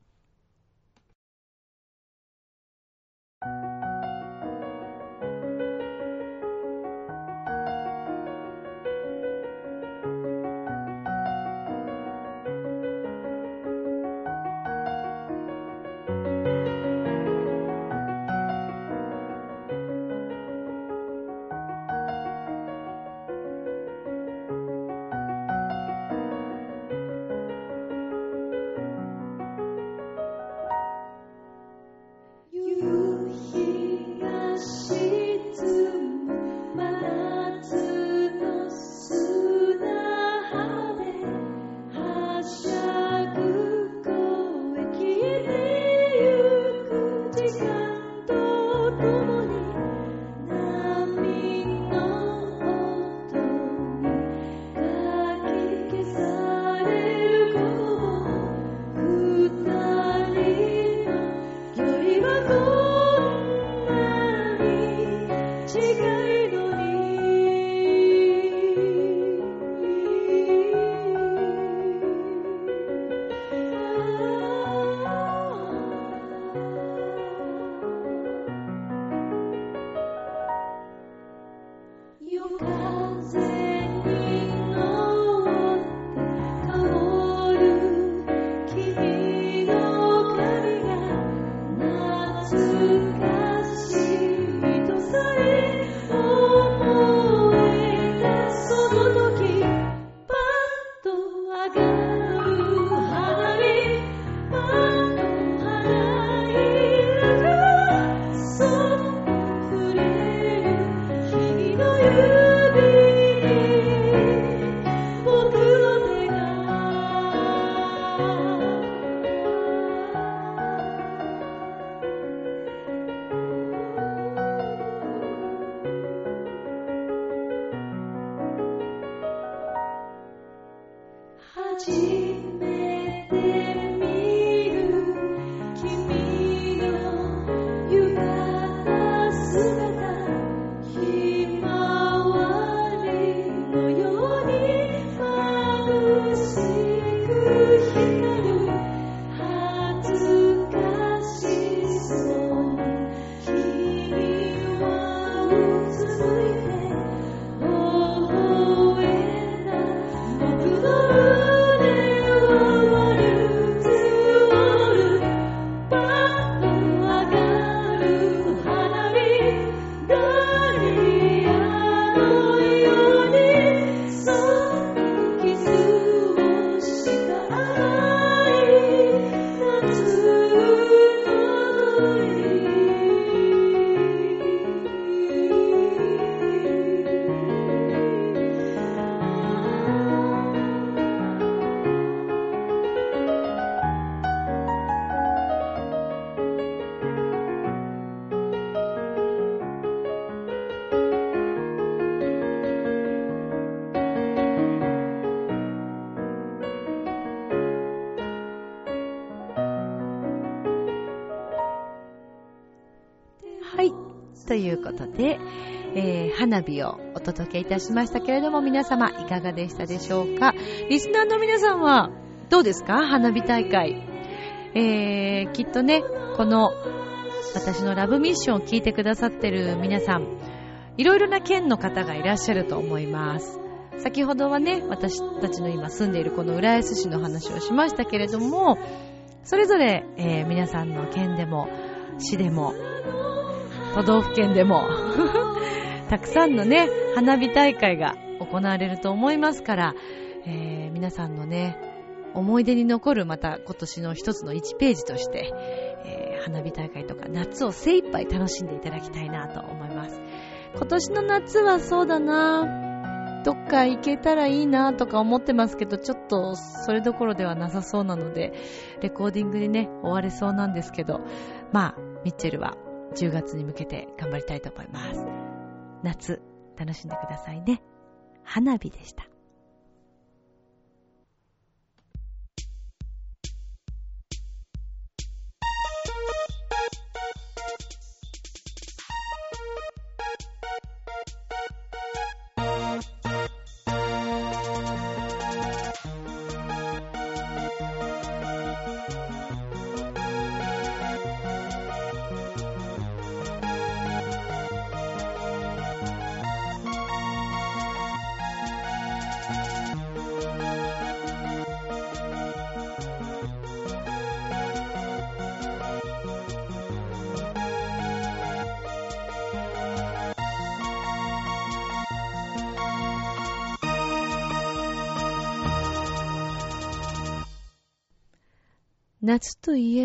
[182.16, 182.55] の
[214.96, 215.38] ことで、
[215.94, 220.54] えー花火をお届けいたしましたけれども、皆様いかがでしたでしょうか？
[220.88, 222.10] リスナーの皆さんは
[222.50, 223.06] どうですか？
[223.06, 224.02] 花火大会。
[224.74, 226.02] えー、きっとね、
[226.36, 226.72] この
[227.54, 230.38] 私のラブミッションを聞いてくださってる皆さん、
[230.96, 233.58] いろいろな県の方がいらっしゃると思います。
[233.98, 238.76] 先ほどはね、私たちの今住んでいるこの浦安市の話をしましたけれども、
[239.44, 241.68] それぞれ、えー皆さんの県でも、
[242.18, 242.74] 市でも、
[243.96, 244.82] 都道府県でも、
[246.10, 249.94] たくさんのね、花火大会が行われると思いますから、
[250.44, 251.78] えー皆さんのね、
[252.34, 255.50] 思い出に残るまた今年の一つの1ページとして、
[256.04, 260.20] えー花火大会とか夏を精一杯楽しんでいただきたいなと思います。
[260.74, 268.52] 今年の夏はそうだなどっか行けたらいいなとか思ってますけど、ちょっとそれどころではなさそうなので、
[269.00, 271.22] レコーディングにね、終われそうなんですけど、
[271.72, 272.76] まあ、ミッチェルは
[273.16, 275.24] 10月に向けて頑張りたいと思います。
[276.02, 276.42] 夏、
[276.76, 277.82] 楽しんでくださいね。
[278.44, 279.26] 花火でした。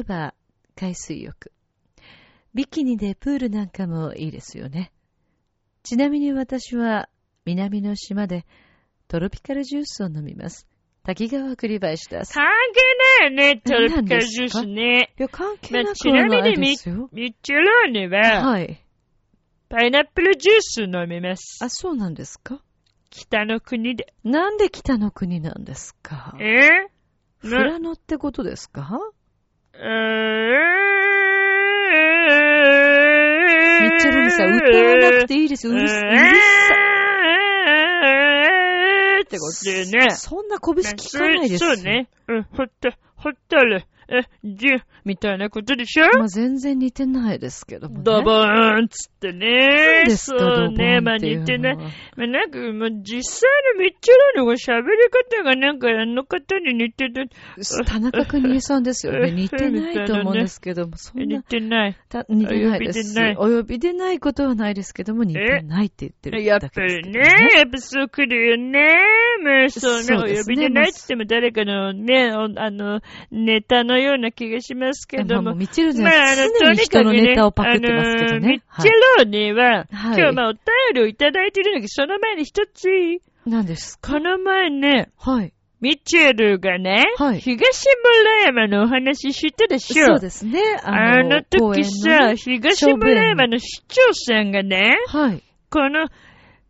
[0.01, 0.33] えば
[0.75, 1.51] 海水浴。
[2.53, 4.91] ビキニでプールなんかもいいですよね。
[5.83, 7.09] ちなみに私は
[7.45, 8.45] 南の島で
[9.07, 10.67] トロピカルジュースを飲みます。
[11.03, 12.33] 滝川栗林です。
[12.33, 15.13] 関係ないよね、トロピカルジュースね。
[15.17, 17.09] いや、関係まあ、なくちなはないみにミですよ。
[17.11, 18.85] ミッチェローネは、はい。
[19.69, 21.57] パイナップルジュース飲みます。
[21.63, 22.61] あ、そうなんですか？
[23.09, 24.13] 北の国で。
[24.23, 26.37] なんで北の国なんですか？
[26.39, 26.89] え？
[27.39, 28.99] フラノってことですか？
[29.83, 29.87] えー、
[33.81, 35.73] ミッチェルにさ、歌わなくていいですよ。
[35.73, 36.75] うるさうるさ
[39.23, 40.11] ってことでね。
[40.11, 41.75] そんな拳聞かないですよ。
[41.75, 42.09] そうね。
[42.27, 43.85] うん、ほっと、ほっとる。
[44.11, 46.05] え、じゅ、みたいなことでしょ？
[46.17, 48.01] まあ、全然似てないですけどもね。
[48.03, 50.05] ドボーンっつってね。
[50.09, 50.99] そうね。
[51.01, 51.77] まあ似てない。
[51.77, 51.83] ま
[52.25, 57.29] あなんか、まあ実際のミッチェローニが喋り方がなんかあの方に似てる。
[57.85, 59.29] 田中邦衛さんですよね。
[59.29, 61.97] え 似てないと思うんですけども、そん似な、てない。
[62.09, 62.99] た似てないです。
[62.99, 68.87] お呼びでないお呼びでないことはないですけども、似てないって言ってるやっぱだけですりねけどね。、やっぱそう来るよね。
[69.43, 72.99] もうそうね、お呼びでないって言っても誰かのね、おあの、
[73.31, 75.55] ネタのような気がしますけどもまあ。
[75.55, 78.61] ミッチェルじゃまあ、なくて、あの、常に人のネタをパクってますけどね。
[78.77, 80.61] ッチェローニは、はい今日まあお便
[80.95, 82.87] りをいただいてるんだけど、その前に一つ
[83.45, 84.13] 何ですか？
[84.13, 85.53] この前ね、はい。
[85.79, 90.05] ミッチェルがね、はい東村山のお話してたでしょ？
[90.05, 90.61] そうですね。
[90.83, 95.43] あの時さ、の東村山の市長さんがね、はい。
[95.71, 96.07] この、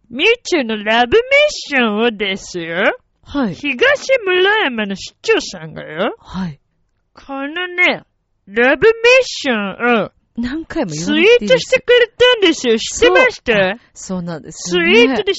[0.10, 2.84] ミッチェルのラブミッションをですよ、
[3.24, 3.54] はい。
[3.56, 6.61] 東村山の市長さんがよ、はい。
[7.14, 8.04] このね、
[8.48, 8.94] ラブミッ
[9.24, 12.78] ションを何回も言ツイわなくていいですートしてくれたんですよ。
[12.78, 15.02] 知ってましたそうなんですツよね。
[15.02, 15.36] イートで紹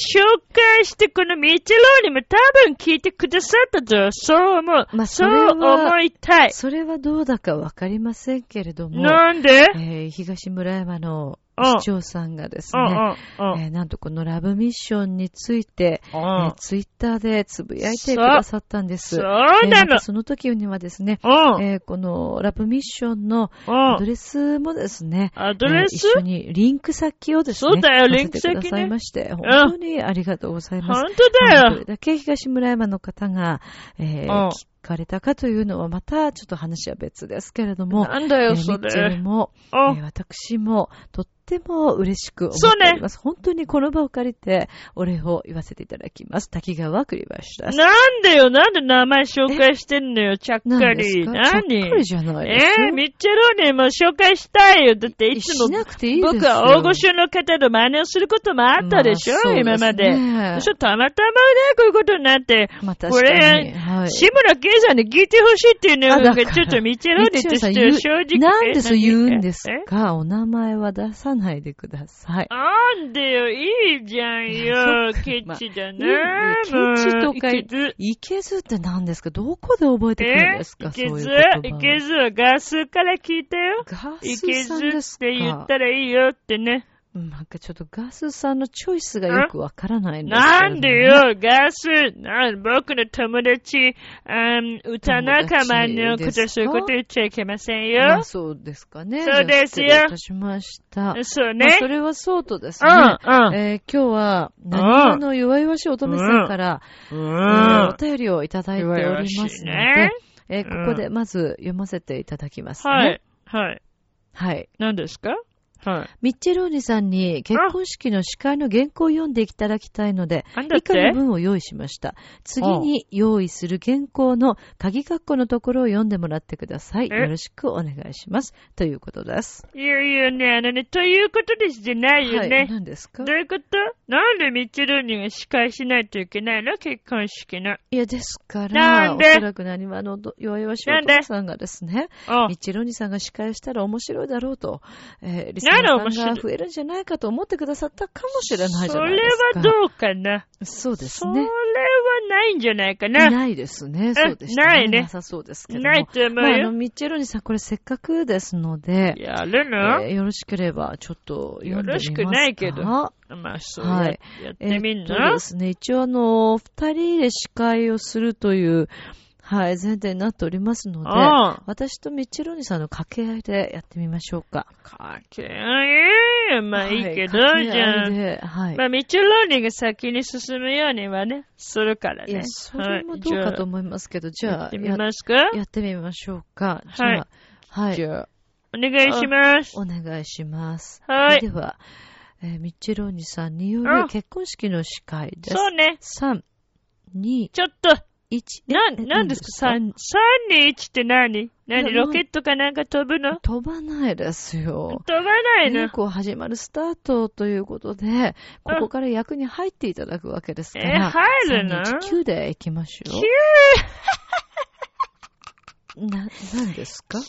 [0.52, 4.86] 介して、このミッチェローにも多分聞いてくださったと、そう思う。
[4.92, 6.52] まあそそうれは思いたい。
[6.52, 9.70] それはどうだかわかりませんけれども、なんで？
[9.74, 13.16] えー東村山のうん市長さんがですね。
[13.38, 19.16] えーなんとこのラブミッションについて、えうんーツイッターでつぶやいてくださったんです。
[19.16, 19.24] そう
[19.64, 19.98] えーなのまた。
[20.00, 21.62] その時にはですね、うん。
[21.62, 23.94] えーこのラブミッションのうん。
[23.94, 26.06] アドレスもですね、アドレス？
[26.06, 31.00] えー一緒にリンク先をですね、そうだよ載せリンク先ねてくださいまして、本当にありがとうございます。
[31.02, 31.84] 本当だよ。
[31.84, 33.60] だけ東村山の方が、
[33.98, 39.18] えーうん聞かれたかというのはまたちょっと話は別ですけれども、なんだよ、えーそミッチェルれ。
[39.18, 43.18] も、うんえー私もとっても嬉しく思っております。
[43.18, 46.48] 本当にこの場を借りてお礼を言わせていただきます。
[46.48, 47.78] 滝川栗林です。
[47.78, 51.26] なんでよ、なんで名前紹介してんのよ、ちゃっかり。
[51.26, 51.32] か？
[51.32, 52.86] ちゃっか何りじゃないですよ。
[52.86, 54.94] えー、ミッチェローニも紹介したいよ。
[54.94, 56.20] だっていつもしなくていい。
[56.22, 60.04] 僕は大御所の方の真似をすることもあったでしょ、まあね今まで。
[60.12, 61.10] たまたまね、
[61.76, 63.20] こういうことになって、まあ確こ。
[63.20, 64.10] れはい。
[64.10, 68.38] 志村けいさんに聞いてほしいっていうのが、あだかちょっとミッチェローニとして正直。
[68.38, 72.48] なんでそう言うんですかお名前は出さないでください。
[72.50, 75.12] なんでよ、いいじゃんよ。
[75.24, 77.94] ケチだまなあケチとかいけず。
[77.98, 81.30] いけずって何ですかどこで覚えてくるんですかいけず
[81.62, 83.84] いけずはガスから聞いたよ。
[83.86, 86.86] ガいけスさんずですかって言ったらいいよってね。
[87.14, 93.94] うんなんかちょっとガスさんのチョイスがよくわからないんですけれどもなんでよ、ガス、なん僕の友達、
[94.24, 98.22] あん歌仲間のこと、そういうこと言っちゃいけませんまあよ。
[98.22, 99.22] そうですかね。
[99.24, 101.14] そうですよいたしました。
[101.22, 101.78] そうねまあ。
[101.80, 102.94] それはそうとですうね。
[102.94, 103.54] ん、うん。
[103.54, 107.96] えー今日は、何話の弱々しい乙女さんから、うえーおん。
[107.98, 110.10] 便りをいただいておりますのでね、
[110.48, 112.94] えーここでまず読ませていただきますね。
[112.94, 113.20] はい。
[113.44, 113.82] はい。
[114.32, 114.68] はい。
[114.78, 115.36] 何ですか？
[115.84, 116.08] はい。
[116.22, 122.14] ミッチェローニさんに結婚式の司会の原稿を読んでいただきたいので、以下のて文を用意しました。
[122.44, 127.08] 次に用意する原稿の鍵括弧のところを読んでもらってください。
[127.12, 127.16] え？
[127.16, 128.54] よろしくお願いします。
[128.76, 129.66] ということです。
[129.74, 132.48] いやいやね、あのね、ということですじゃないよはい。
[132.48, 132.66] ね。
[132.70, 133.24] 何ですか？
[133.24, 133.62] どういうこと？
[134.08, 136.78] なんでミッチェルーニが司会しないといけないの？
[136.78, 137.76] 結婚式の。
[137.90, 139.24] いや、ですかなん、で？
[139.24, 144.80] らおそらく何話のど弱々しいお父さんがですね、あミッチェローニさんが司会したら面白いだろうと、
[145.22, 149.60] えーリスナーさんが増えるんじゃないかと思ってくださったかもしれないじゃないですか。
[149.60, 151.48] それはどうかなそうですそれはね。
[152.28, 153.30] ないんじゃないかな。
[153.30, 154.14] ないですね。
[154.14, 155.84] そうでしたないねなさそうですけども。
[155.84, 156.72] ないと思まあ、あの、うよ。
[156.72, 163.12] ミッチェロニさん、これせっかくですので、やるの、えーよろしければ、ちょっとよろしくないけどま
[163.54, 168.88] あ、そうや,、はいやっえてみんーっとな、ですね、一応あの、二人で司会をするという、
[169.54, 171.10] はい、前提になっておりますので。
[171.66, 174.66] 私とミッチェロニさんの掛け合いでやってみましょうか。
[174.82, 176.62] かけ合い？
[176.62, 178.76] まあいいけど、はいじゃあはい。
[178.76, 182.32] まあ、ミッチェルローニーが先に進むようにはね、するからね。
[182.32, 185.34] いや、それもどうかと思いますけど、じゃあ、やってみやますか？
[185.34, 186.82] やってみましょうか。
[186.96, 187.26] じゃあ、
[187.68, 187.96] はい。
[187.96, 188.28] じゃあ、
[188.74, 189.78] お願いします。
[189.78, 191.02] お願いします。
[191.06, 191.78] はいでは、
[192.42, 195.56] えーミッチェローニさんによある結婚式の司会です。
[195.56, 195.98] そうね。
[196.00, 196.42] 3、
[197.16, 197.96] 2、ちょっと、
[198.36, 198.62] 1。
[198.66, 199.72] な、えなんですか？
[199.72, 199.94] 何 ?3、3、
[200.66, 201.38] 2、1って何？
[201.44, 203.36] い何やロケットかなんか飛ぶの？
[203.40, 205.02] 飛ばないですよ。
[205.06, 205.82] 飛ばないの？
[205.82, 211.06] ねこう始まるスタートということで、ここから役に入っていただくわけですから。
[211.08, 213.22] え入るの？3 2 9で行きましょ9う。
[215.96, 217.22] な、何ですか？9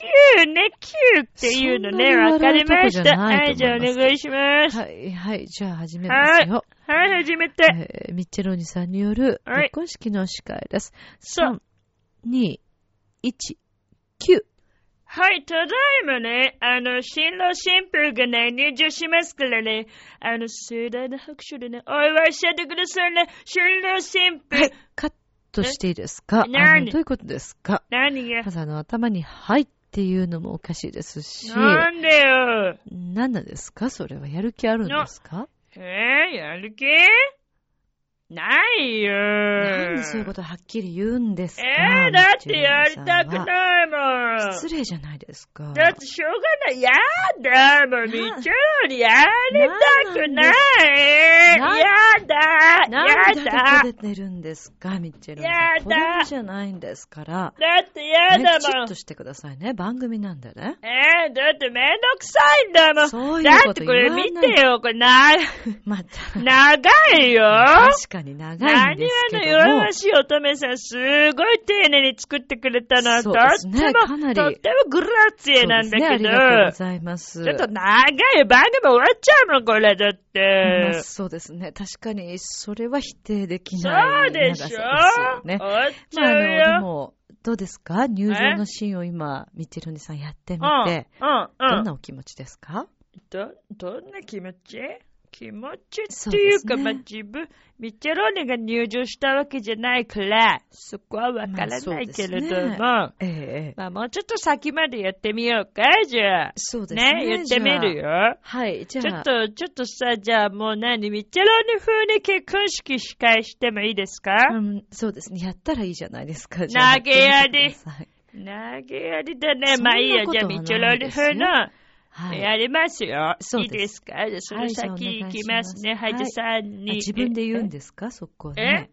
[0.53, 0.71] ね、
[1.17, 3.17] 9っていうのね、わかりました。
[3.17, 4.77] はい、じゃあお願いします。
[4.77, 6.63] はい、はい、じゃあ始めますよ。
[6.87, 7.63] はい、始めて。
[8.07, 10.93] えーミッチェローニさんによるはい結婚式の司会です。
[11.19, 11.61] そう
[12.25, 12.59] 3、2、
[13.23, 13.57] 1、
[14.19, 14.43] 9。
[15.05, 15.67] はい、ただい
[16.05, 19.85] まね、あの、新郎新婦がね、入場しますからね、
[20.19, 24.55] あの、盛大な拍手でね、お祝いしちゃってくださいね、新郎新婦。
[24.55, 25.13] はい、カッ
[25.53, 26.41] トしていいですか？
[26.41, 27.83] あ何のどういうことですか？
[27.89, 28.29] 何？
[28.29, 32.77] がまずあの、頭に、はいっていうのもおかしいですし、なんでよ。
[32.91, 33.89] 何なんですか？
[33.91, 35.47] それはやる気あるんですか？
[35.75, 36.85] えー、やる気？
[38.29, 38.49] な
[38.79, 39.11] いよ。
[39.13, 43.39] なんでそういうことはっきり言うんですかえー、だってやりたくい。
[43.39, 44.53] ないもん。
[44.53, 45.71] 失礼じゃないですか。
[45.73, 46.81] だってしょうがない。
[46.81, 46.89] や
[47.41, 49.59] だもう、みっちゃんにやり
[50.05, 51.59] たくない。
[51.59, 51.85] なんや
[52.25, 55.51] だなんやでだこで出るんですかミッチェルさん。
[55.51, 57.33] やだじゃないんですから。
[57.33, 57.51] だ
[57.87, 58.95] ってやね、だもんきちっと。
[58.95, 59.73] してくださいね。
[59.73, 60.77] 番組なんでね。
[60.81, 63.09] えー、だってめんどくさいんだもん。
[63.09, 65.33] そういうだってことこれ見てよ、これな、
[65.85, 66.39] また。
[66.39, 67.43] 長いよ。
[67.43, 69.91] 確かに長いん何ですあのけども弱々。
[69.93, 73.21] しい乙女さん、すごい丁寧に作ってくれたの。
[73.23, 77.43] そうとですねっても、とってもグラッツェなんだそうですね、あけど、りがとうございます。
[77.43, 81.03] ちょっと長い番組終わっちゃうもん、これだっまてあ。
[81.03, 81.71] そうですね。
[81.71, 84.67] 確かに、それは否定できそないう長でしょ？
[84.67, 85.57] さですよね。
[85.59, 86.81] 終わっちまあ、あの、でゃうよ。
[86.81, 88.07] も、どうですか？
[88.07, 91.75] 入場のシーンを今、ミッチェルニさんやってみうん、て、うん、うん。
[91.75, 92.87] どんなお気持ちですか？
[93.29, 94.79] ど、どんな気持ち？
[95.33, 103.33] 気持ちそっていうか、うねまあ、自分、ミッチェローネが入場したわけじゃないから、そこはわからないけれども、まあえええ
[103.71, 106.53] えまあ、もうちょっと先までやってみようか、じゃあ。
[106.55, 107.13] そうですね。
[107.13, 108.07] ね、言ってみるよ。
[108.07, 108.37] あ。
[108.41, 109.03] はい、じゃあ。
[109.03, 115.39] ちょっと、ちょっとさ、じゃあもう何、ミッチェローネ風に結婚式司会してもいいですか、うん、そうですね。
[115.41, 116.59] やったらいいじゃないですか。
[116.59, 116.67] 投
[117.01, 118.39] げやり投
[118.85, 119.77] げやりだね。
[119.77, 121.47] まあいいや、じゃあミッチェローネ風の、
[122.15, 122.39] はい。
[122.39, 123.35] やりますよ。
[123.39, 124.55] いそうですいですか？
[124.55, 125.95] その先はい行きますね。
[125.95, 128.11] はい、じゃあお願いしますじゃあ3、2、あ自分で言うんですか？
[128.11, 128.91] そこね。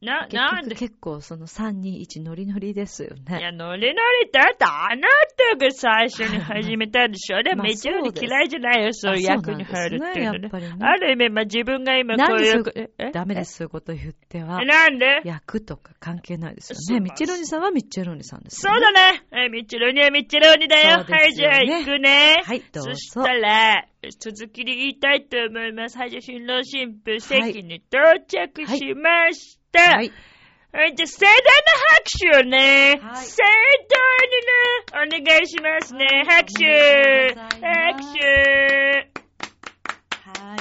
[0.00, 0.76] な、なんで？
[0.76, 3.38] 結構その3、2、1ノリノリですよね。
[3.38, 10.48] いや、ノリノリだってあなたが最初に始めたでしょ でもまあめっちゃ嫌いじゃないよ、そういう役に入るっていうのね。
[10.48, 12.64] ねねある意味、まあ自分が今こういう。
[12.74, 13.10] ええ？
[13.10, 14.64] ダメです、そういうこと言ってはえ。
[14.64, 15.20] なんで？
[15.24, 17.04] 役とか関係ないですよね。
[17.04, 18.80] ミッチェロニさんはミッチェロニさんですよね。
[18.80, 19.22] そうだね。
[19.32, 21.00] え、ミッチェロニはミッチェロニだよ。
[21.00, 22.42] そうはい、じゃあ行くね。
[22.42, 22.90] はい、どうぞ。
[22.92, 23.84] そしたら、
[24.18, 25.98] 続きで言いたいと思います。
[25.98, 29.56] はい、じゃあ新郎新婦席に到着しました。
[29.56, 29.59] はい。
[29.72, 31.42] はい、じゃあ盛大な
[31.96, 33.26] 拍手をね、はい。
[33.26, 33.42] 盛
[33.88, 36.06] 大にね、お願いしますね。
[36.28, 36.64] 拍手。
[36.64, 36.74] おめ
[37.28, 38.06] でとうございます。
[38.06, 38.20] 拍手。
[40.40, 40.58] はい。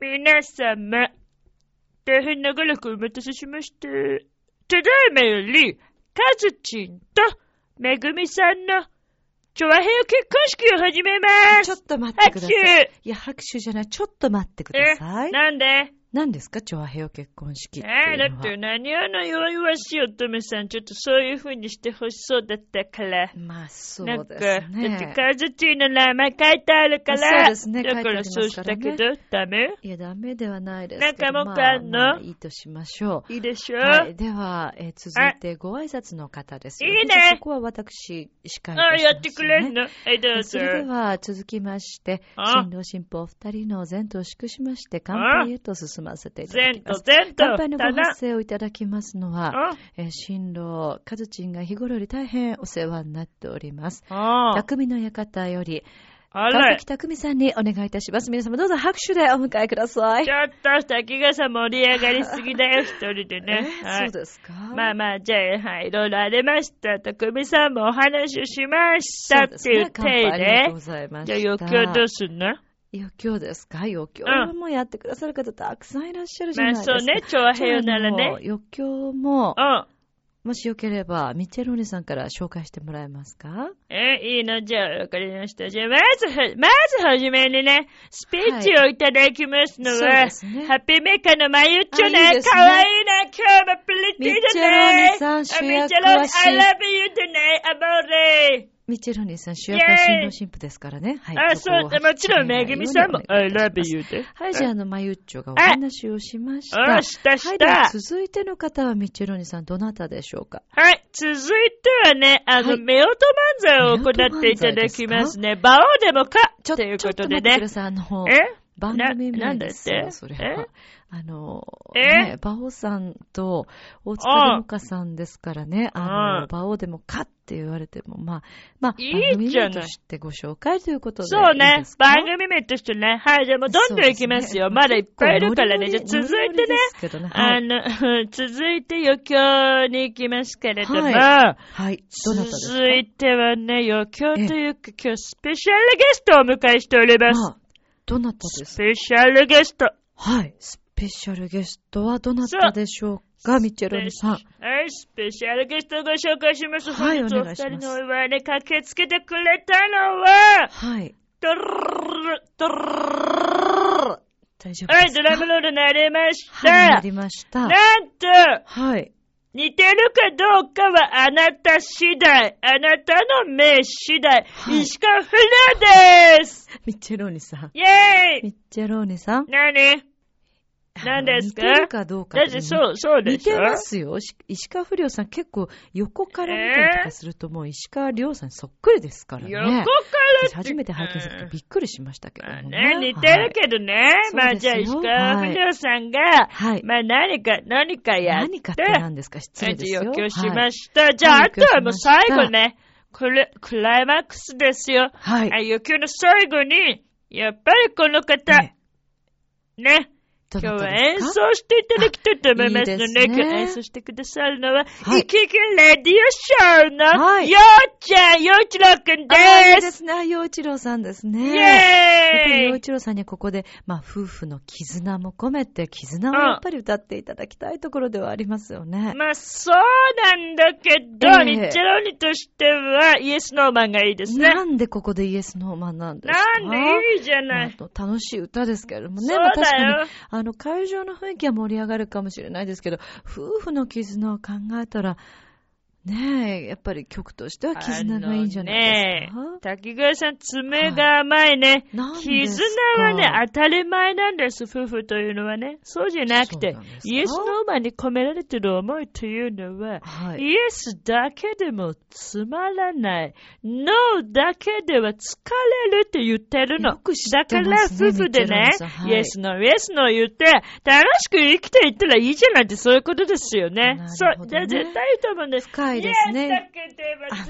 [0.00, 1.10] 皆様、
[2.04, 3.88] 大変長らくお待たせしました。
[3.88, 5.82] ただいまより、カ
[6.38, 7.22] ズチンと
[7.78, 8.86] めぐみさんの、
[9.56, 11.28] チョアヘア結婚式を始めま
[11.64, 11.64] す。
[11.64, 12.50] ちょっと待ってく拍ださい。
[12.84, 13.86] 手いや、拍手じゃない。
[13.86, 15.32] ちょっと待ってくだえさい。
[15.32, 15.94] なんで？
[16.16, 18.40] 何ですか調和平和結婚式ってえー、だいうのは。
[18.40, 23.30] って何あの弱々しい乙女さん、ちょっとそういう風にしてほしそうだったから。
[23.36, 24.66] まあ、そなんか、うですだって
[25.06, 25.12] ね。
[25.14, 27.18] カズチンの名前書いてあるから。
[27.18, 28.96] そうですねだからそうしたけど、
[29.30, 29.74] ダメ？
[29.82, 31.32] いや、ダメではないですけど。
[31.32, 33.76] なんかもうんのまあいいとしましょいいでしょ？
[33.76, 33.80] う。
[33.80, 34.14] はい。
[34.16, 36.88] では、えー続いてご挨拶の方ですよ。
[36.94, 39.04] いいねそこは私、司会いたしあ、ます、ね。
[39.04, 39.82] やってくれんの？
[39.82, 40.48] はい、どうぞ。
[40.48, 47.02] それでは続きまして、あ新郎新婦お二人の前途を祝しまして、乾杯へと進ませていただきます。
[47.06, 54.04] 前途乾杯のご発声をいただきますのは、あえー新郎、カズチンが日頃より大変お世話になっております。
[54.08, 55.82] あ匠の館より、
[56.32, 58.30] 川崎、匠さんにお願いいたします。
[58.30, 60.30] 皆様どうぞ拍手でお迎えくださいち。
[60.30, 60.48] ょっ
[60.80, 63.66] と滝がさ盛り上がりすぎだよ、 一人でね。
[63.82, 64.52] えーはいそうですか？
[64.74, 66.98] まあまあ、じゃあ、はい、いろいろありました。
[67.00, 70.80] 匠さんもお話をしましたっていう体でありがとうご。
[70.80, 71.38] ざいました。
[71.38, 72.54] じゃあ、余興どうすんの
[72.94, 73.80] 余興ですか？
[73.80, 76.98] 余興うんもやってくださる方たくさんいらっしゃるじゃまあないですか。
[76.98, 78.38] そうね、調和平和ならね。
[78.44, 79.86] 余興もう、ん。
[80.44, 83.70] もしよければ、ミッチェローネさんから紹介してもらえますか？
[83.90, 85.68] え、いいのじゃあ、わかりました。
[85.68, 86.68] じゃあ、まずは、ま
[87.00, 95.16] ずはじめにね、スピーチをいただきますのは、ですねハッピーメーカーのまゆっちょねあいいねかわいいな、今日もプリティミッチェだローネね。
[95.18, 101.18] さん主役あミッチェローネはし I love you だね、アボレミッチェローネさん主役は新郎新婦ですからね。
[101.20, 101.36] はい。
[101.38, 104.24] あ、こそう、もちろん、めぐみさんも、I love you で。
[104.34, 106.96] はい、じゃあ、あの、まゆっちょがお話をしました。
[106.98, 107.98] あ、したしはい、ではた。
[107.98, 110.62] 続いての方はミッチェローネさん、どなたでしょうか？
[110.70, 112.86] はい、続いてはね、あの、はい夫婦漫
[113.58, 115.58] 才を行っていただきますね。
[115.60, 116.54] 馬王でもか？
[116.62, 117.68] ちょというちょっとことでね待ってくだ。
[117.68, 117.84] さい。
[117.86, 118.54] あの、え？
[118.78, 120.66] 番組名ですよ、それはえ？
[121.08, 122.00] あの、え？
[122.32, 123.66] ね、馬王さんと
[124.04, 128.42] 大塚デモカさんですからね、あの、うん馬王でもかって言われても、まあ、
[128.80, 129.88] まあ、いいじゃない。
[129.88, 131.84] してご紹介ということでそうね。
[131.98, 133.22] 番組名としてね。
[133.24, 134.68] はい、じゃあもうどんどん行きますよ。
[134.70, 135.88] まだいっぱいいるからね。
[135.90, 136.76] じゃあ続いてね。
[137.32, 137.82] あの、
[138.28, 142.02] 続いて余興に行きますけれども、ははい。
[142.24, 142.74] どなたですか？
[142.78, 147.40] 続いてはね、余興というか今日スペシャルゲストをお迎えしております。
[147.40, 147.56] まあ、
[148.06, 149.86] どなたですスペシャルゲスト。
[150.16, 150.54] はい。
[150.58, 154.30] スペシャルゲストはどなたでしょうか、ミッチェロニさん。
[154.30, 154.36] は
[154.82, 156.90] い、スペシャルゲストをご紹介します。
[156.90, 161.14] はいお願いします人のお祝いに駆けつけてくれたのは、はい。
[161.38, 161.68] ドルル
[162.30, 164.18] ルドルル
[164.58, 167.00] 大丈夫はい、ドラムロール鳴りましはい、なた。
[167.02, 167.60] りました。
[167.60, 167.70] なん
[168.18, 168.26] と、
[168.64, 169.12] はい。
[169.52, 177.70] 似てるかどうかはあなた次第、あなたの目次第、はい石川不良ですミッチェローニさん。
[177.74, 179.46] イェーイミッチェローニさん。
[179.48, 180.02] 何
[181.04, 181.62] 何ですか？
[181.62, 184.18] 似てるかどうかだってそう、そうで似してょますよ。
[184.20, 189.50] し石川不良さん結構横から見たりとかするともう石川亮さんそっくりですからね。
[189.50, 192.62] 横から私初めて拝見した時びっくりしましたけどね。
[192.62, 194.12] ね、似てるけどね。
[194.34, 196.82] まあじゃあ石川不良さんが、はい。
[196.84, 199.40] まあ何か、何かやって、何かって何ですか？
[199.40, 200.00] 失礼ですよ。
[200.02, 201.12] 余興しはいました。
[201.14, 202.76] じゃあ、はいあとはもう最後ね、
[203.12, 205.10] これ、クライマックスですよ。
[205.14, 205.50] はい。
[205.50, 208.52] あ余興の最後に、やっぱりこの方、
[209.78, 210.10] ね
[210.52, 219.36] 今日は演奏していただきたいと思いますので、あいいですね今日演奏してくださるのは、はいイケケレディオショーの、はいようちゃん、ようちろうくんで。
[219.36, 220.12] ああ、いいですすね。
[220.12, 221.54] あ陽一郎さんですね。
[222.60, 229.12] イェーイ一郎さんにはここで、まあ、夫婦の絆も込めて、絆をやっぱり歌っていただきたいところではありますよね。
[229.16, 229.76] まあ、そう
[230.22, 234.54] なんだけど、ええミッチェロニとしては、イエスノーマンがいいですね。
[234.54, 236.60] なんでここでイエスノーマンなんですか？
[236.60, 237.76] なんでいいじゃない。
[237.78, 239.28] まあ楽しい歌ですけれどもね。
[239.28, 240.06] そうだよ。
[240.30, 245.16] あの、会場の雰囲気は盛り上がるかもしれないですけど、夫婦の絆を考えたら、
[246.04, 249.42] ねえ、やっぱり曲としては絆がいいんじゃないですか？
[249.42, 251.84] ね滝川さん、爪が甘いね。
[251.92, 252.62] なんですか？
[252.62, 255.78] 絆はね、当たり前なんです、夫婦というのはね。
[255.82, 260.42] そうじゃなくてイエスノーマンに込められてる思いというのは、はい。
[260.42, 263.34] イエスだけでもつまらない。
[263.66, 265.14] ノーだけでは疲
[265.90, 266.90] れるって言ってるの。
[266.90, 270.44] だから夫婦でねミッチェロニさん、はいイエスノー、イエスノー言って、
[270.84, 274.00] 楽しく生きていったらいいじゃないってそういうことですよね。
[274.06, 275.68] そうじゃあ絶対いいと思うんです。
[275.68, 277.02] 深いですねイエスだけで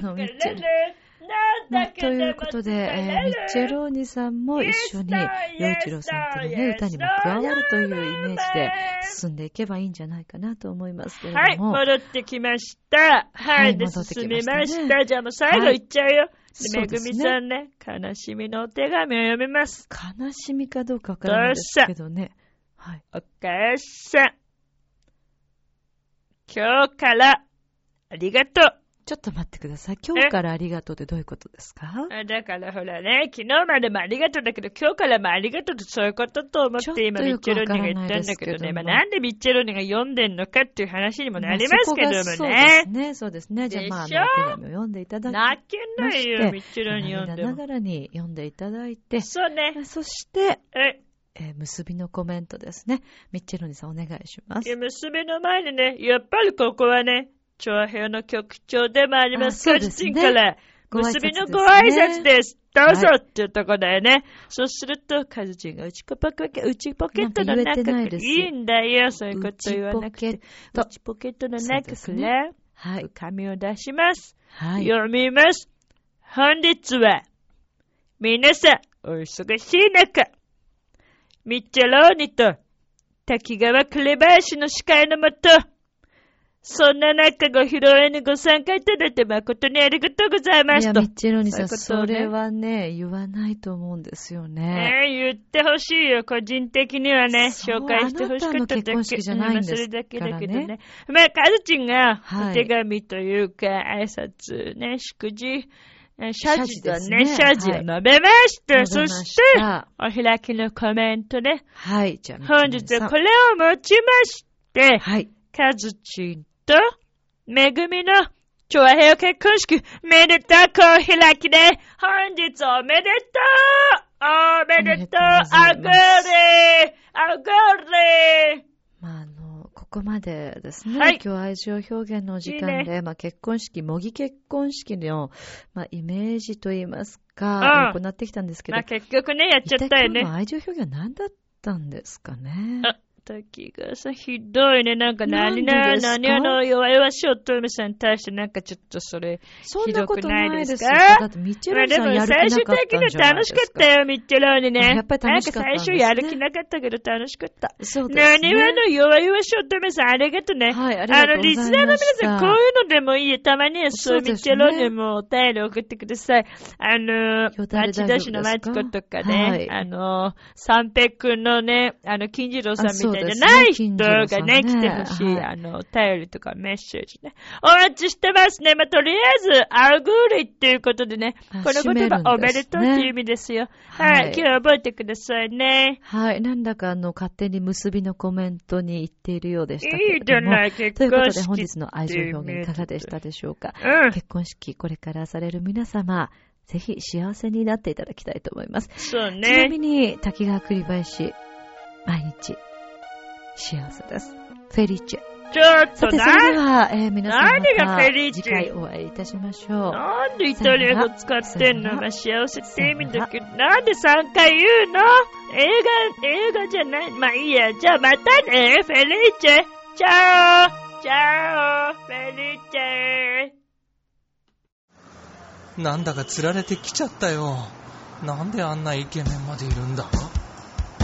[0.07, 1.06] は疲れる。
[1.35, 5.13] あのミッチェルノーだけというではことで、えーミッチェローニさんも一緒に、
[5.59, 8.73] 洋一郎さんとのね、歌にも加わるというイメージで
[9.03, 11.73] 進んでいけばいいんじゃないかなと思いますけれはい、ども。
[11.73, 12.99] 戻ってきました。
[12.99, 15.05] は、はいいで、戻ってき進ましたねみました。
[15.05, 16.29] じゃあもう最後いっちゃうよ。
[16.75, 19.89] めぐみさんね、悲しみのお手紙を読みます。
[20.19, 22.31] 悲しみかどうかわからないですけどね。
[22.77, 23.03] はい。
[23.13, 24.35] お母さん。
[26.49, 27.43] 今日から、
[28.09, 28.86] ありがとう。
[29.07, 29.99] ちょっと待ってください。
[30.05, 31.87] 今日からありがとうってどういうことですか？
[32.11, 38.73] あだからほらね、昨日までもありがとうだけど、今日からもありがとうってそういうことと思ってと今、ミッチェロニが言ったんだけどね。
[38.73, 42.25] まもあ、なんでミッチェロニが読んでんのかっていう話にもなりますけどもね。
[42.25, 43.15] そうですね。
[43.15, 43.69] そうですね。
[43.69, 49.85] じゃあまあ、お手紙を読んでいただき泣けないよ、ミッチェロニ読んでながらに読んでいただいて、そうね。
[49.85, 51.01] そして、え、
[51.37, 53.03] えー結びのコメントですね。
[53.31, 54.77] ミッチェロニさんお願いします。
[54.77, 57.29] 娘の前にね、やっぱりここはね、
[57.59, 60.57] 長編の局長でもあります、カジチンから、
[60.91, 62.59] ご挨拶ですね娘のご挨拶です。
[62.75, 64.25] どうぞはいっていうところだよね。
[64.51, 70.41] そうすると、カジチンが内ポケ内ポケットのなんか言えてないいいんだよ、そういうこと言わなくて。
[70.75, 73.09] 内ポケット内ポケットの中から、はい。
[73.15, 74.37] 紙を出します。
[74.51, 74.85] はい。
[74.87, 75.71] 読みます。
[76.21, 77.23] 本日は、
[78.21, 80.25] 皆さん、お忙しい中、
[81.47, 82.57] ミッチェローニと
[83.25, 85.49] 滝川紅林の司会のもと、
[86.69, 91.01] そんな中ご披露宴にご参加いただいて誠にありがとうございまいや、すと。
[91.01, 94.63] ミッチェロニさん、それはね、言わないと思うんですよね。
[94.63, 96.25] ねえ、言ってほしいよ。
[96.25, 99.05] 個人的にはね、紹介してほしかっただあなたの結婚け。
[99.05, 100.79] 式じゃないんですまあそれだけだけどからね。
[101.07, 105.69] まあ、カズチンがはいお手紙というか、挨拶ね、祝辞、
[106.19, 108.87] え謝辞とね、謝辞ねを述べました。
[108.87, 111.63] そ述べましして、たお開きのコメントね。
[111.75, 112.19] はい。
[112.21, 115.29] じゃあ、本日はこれをもちまして、はい。
[115.57, 116.75] カズチンと、
[117.47, 118.13] めぐみの、
[118.69, 121.59] 調和平和結婚式、めでたくお開きで、
[122.01, 123.39] 本日おめでと
[124.01, 127.51] うおめでとうあぐれあぐ
[127.93, 128.65] れ
[129.01, 130.99] まあ、あの、ここまでですね。
[130.99, 135.31] はい今日愛情表現のお時間で、いいまあ結婚式、模擬結婚式の、
[135.73, 140.25] まあイメージといいますか、うん行ってきたんですけど、まあ結局ね、やっちゃったよね。
[140.27, 141.29] 愛情表現は何だっ
[141.63, 142.83] たんですかね？
[143.29, 144.95] あ滝がさ、ひどいね。
[144.95, 149.41] なんか何な、な何あの、弱々しい乙女さんに対してなんかちょっとそれ。
[149.63, 150.77] そんなことないですよ。
[150.79, 151.21] ひどくないですか？
[151.21, 153.63] だってミッチェまあでもルさんやる最終気なかった的に楽しか。
[153.63, 154.81] ったよ、ミッチェローにね。
[154.95, 157.75] やっぱり楽しかったねなんか最初やる気なかったけど楽しかった。
[157.81, 158.53] そうですね。
[158.53, 160.73] 何はの弱々しい乙女さん、ありがとね。
[160.73, 161.37] はい、ありがとうございました。
[161.37, 163.39] の、リスナーの皆さん、こういうのでもいいよ。
[163.41, 166.47] たまにはそうミッチェローそうですねにもお便り送ってください。
[166.79, 175.27] あの、町田市のマチコとかね、はいあの、三平くんのね、あの、金次郎さんみたいじゃあない人ですねがね、来てほしい。
[175.27, 177.35] はいあの、お便りとかメッセージね。
[177.63, 178.75] お待ちしてますね。
[178.75, 183.69] まあ、とりあえず、アグーリっていうことでね、あこの言葉、おめでとうっていう意味ですよ。
[183.89, 184.25] はいはい。
[184.27, 186.01] 今日は覚えてくださいね。
[186.03, 186.41] はい。
[186.41, 190.17] なんだかあの、勝手に結びのコメントに言っているようでしたけども。
[190.17, 191.47] いじゃない、結ということで婚式。
[191.47, 193.75] 本日の愛情表現いかがでしたでしょうか？
[193.83, 194.13] うん。
[194.13, 196.31] 結婚式これからされる皆様、
[196.67, 198.91] ぜひ幸せになっていただきたいと思います。
[198.97, 200.09] そうちなみね。
[200.09, 201.33] に、滝川栗林、
[202.07, 202.57] 毎日、
[203.57, 204.35] 幸せです。
[204.71, 205.21] フェリチェ。
[205.53, 206.25] ちょっさて、とな。
[206.25, 208.43] それでは、えー皆さんま何がフェたリチェ？
[208.43, 209.93] 次回お会いいたしましょう。
[209.93, 213.41] なんでイタリア語使ってんのさよならまあ、幸せって意味だけ？
[213.41, 215.01] ど、なんで3回言うの？
[215.55, 215.67] 映
[216.23, 217.73] 画、映画じゃないまあいいや。
[217.73, 218.19] じゃあまた
[218.51, 219.65] ね、フェリーチェ。
[219.97, 227.57] チャオチャオフェリーチェなんだか釣られてきちゃったよ。
[228.25, 230.05] なんであんなイケメンまでいるんだ？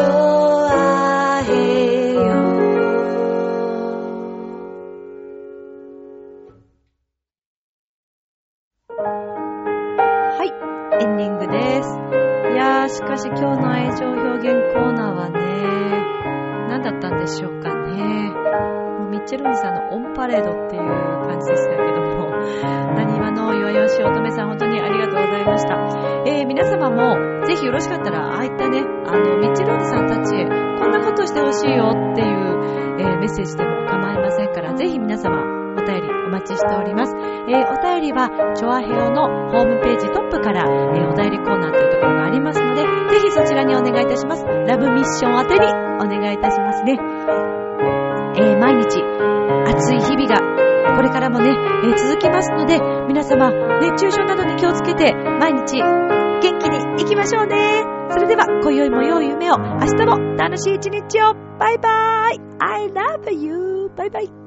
[0.00, 0.21] う
[38.62, 44.44] チョアヘオのホームページトップから、えーお便りコーナーというところがありますので、ぜひそちらにお願いいたします。
[44.46, 46.92] ラブミッション宛てにお願いいたしますね。
[48.38, 49.02] えー毎日、
[49.66, 50.38] 暑い日々が、
[50.94, 53.50] これからもね、えー続きますので、皆様、
[53.80, 57.82] 熱中症などに気をつけて、毎日、元気に行きましょうね。
[58.10, 63.90] それでは、今宵も良い夢を、明日も楽しい一日を、バイバイ !I love you!
[63.96, 64.41] バイバイ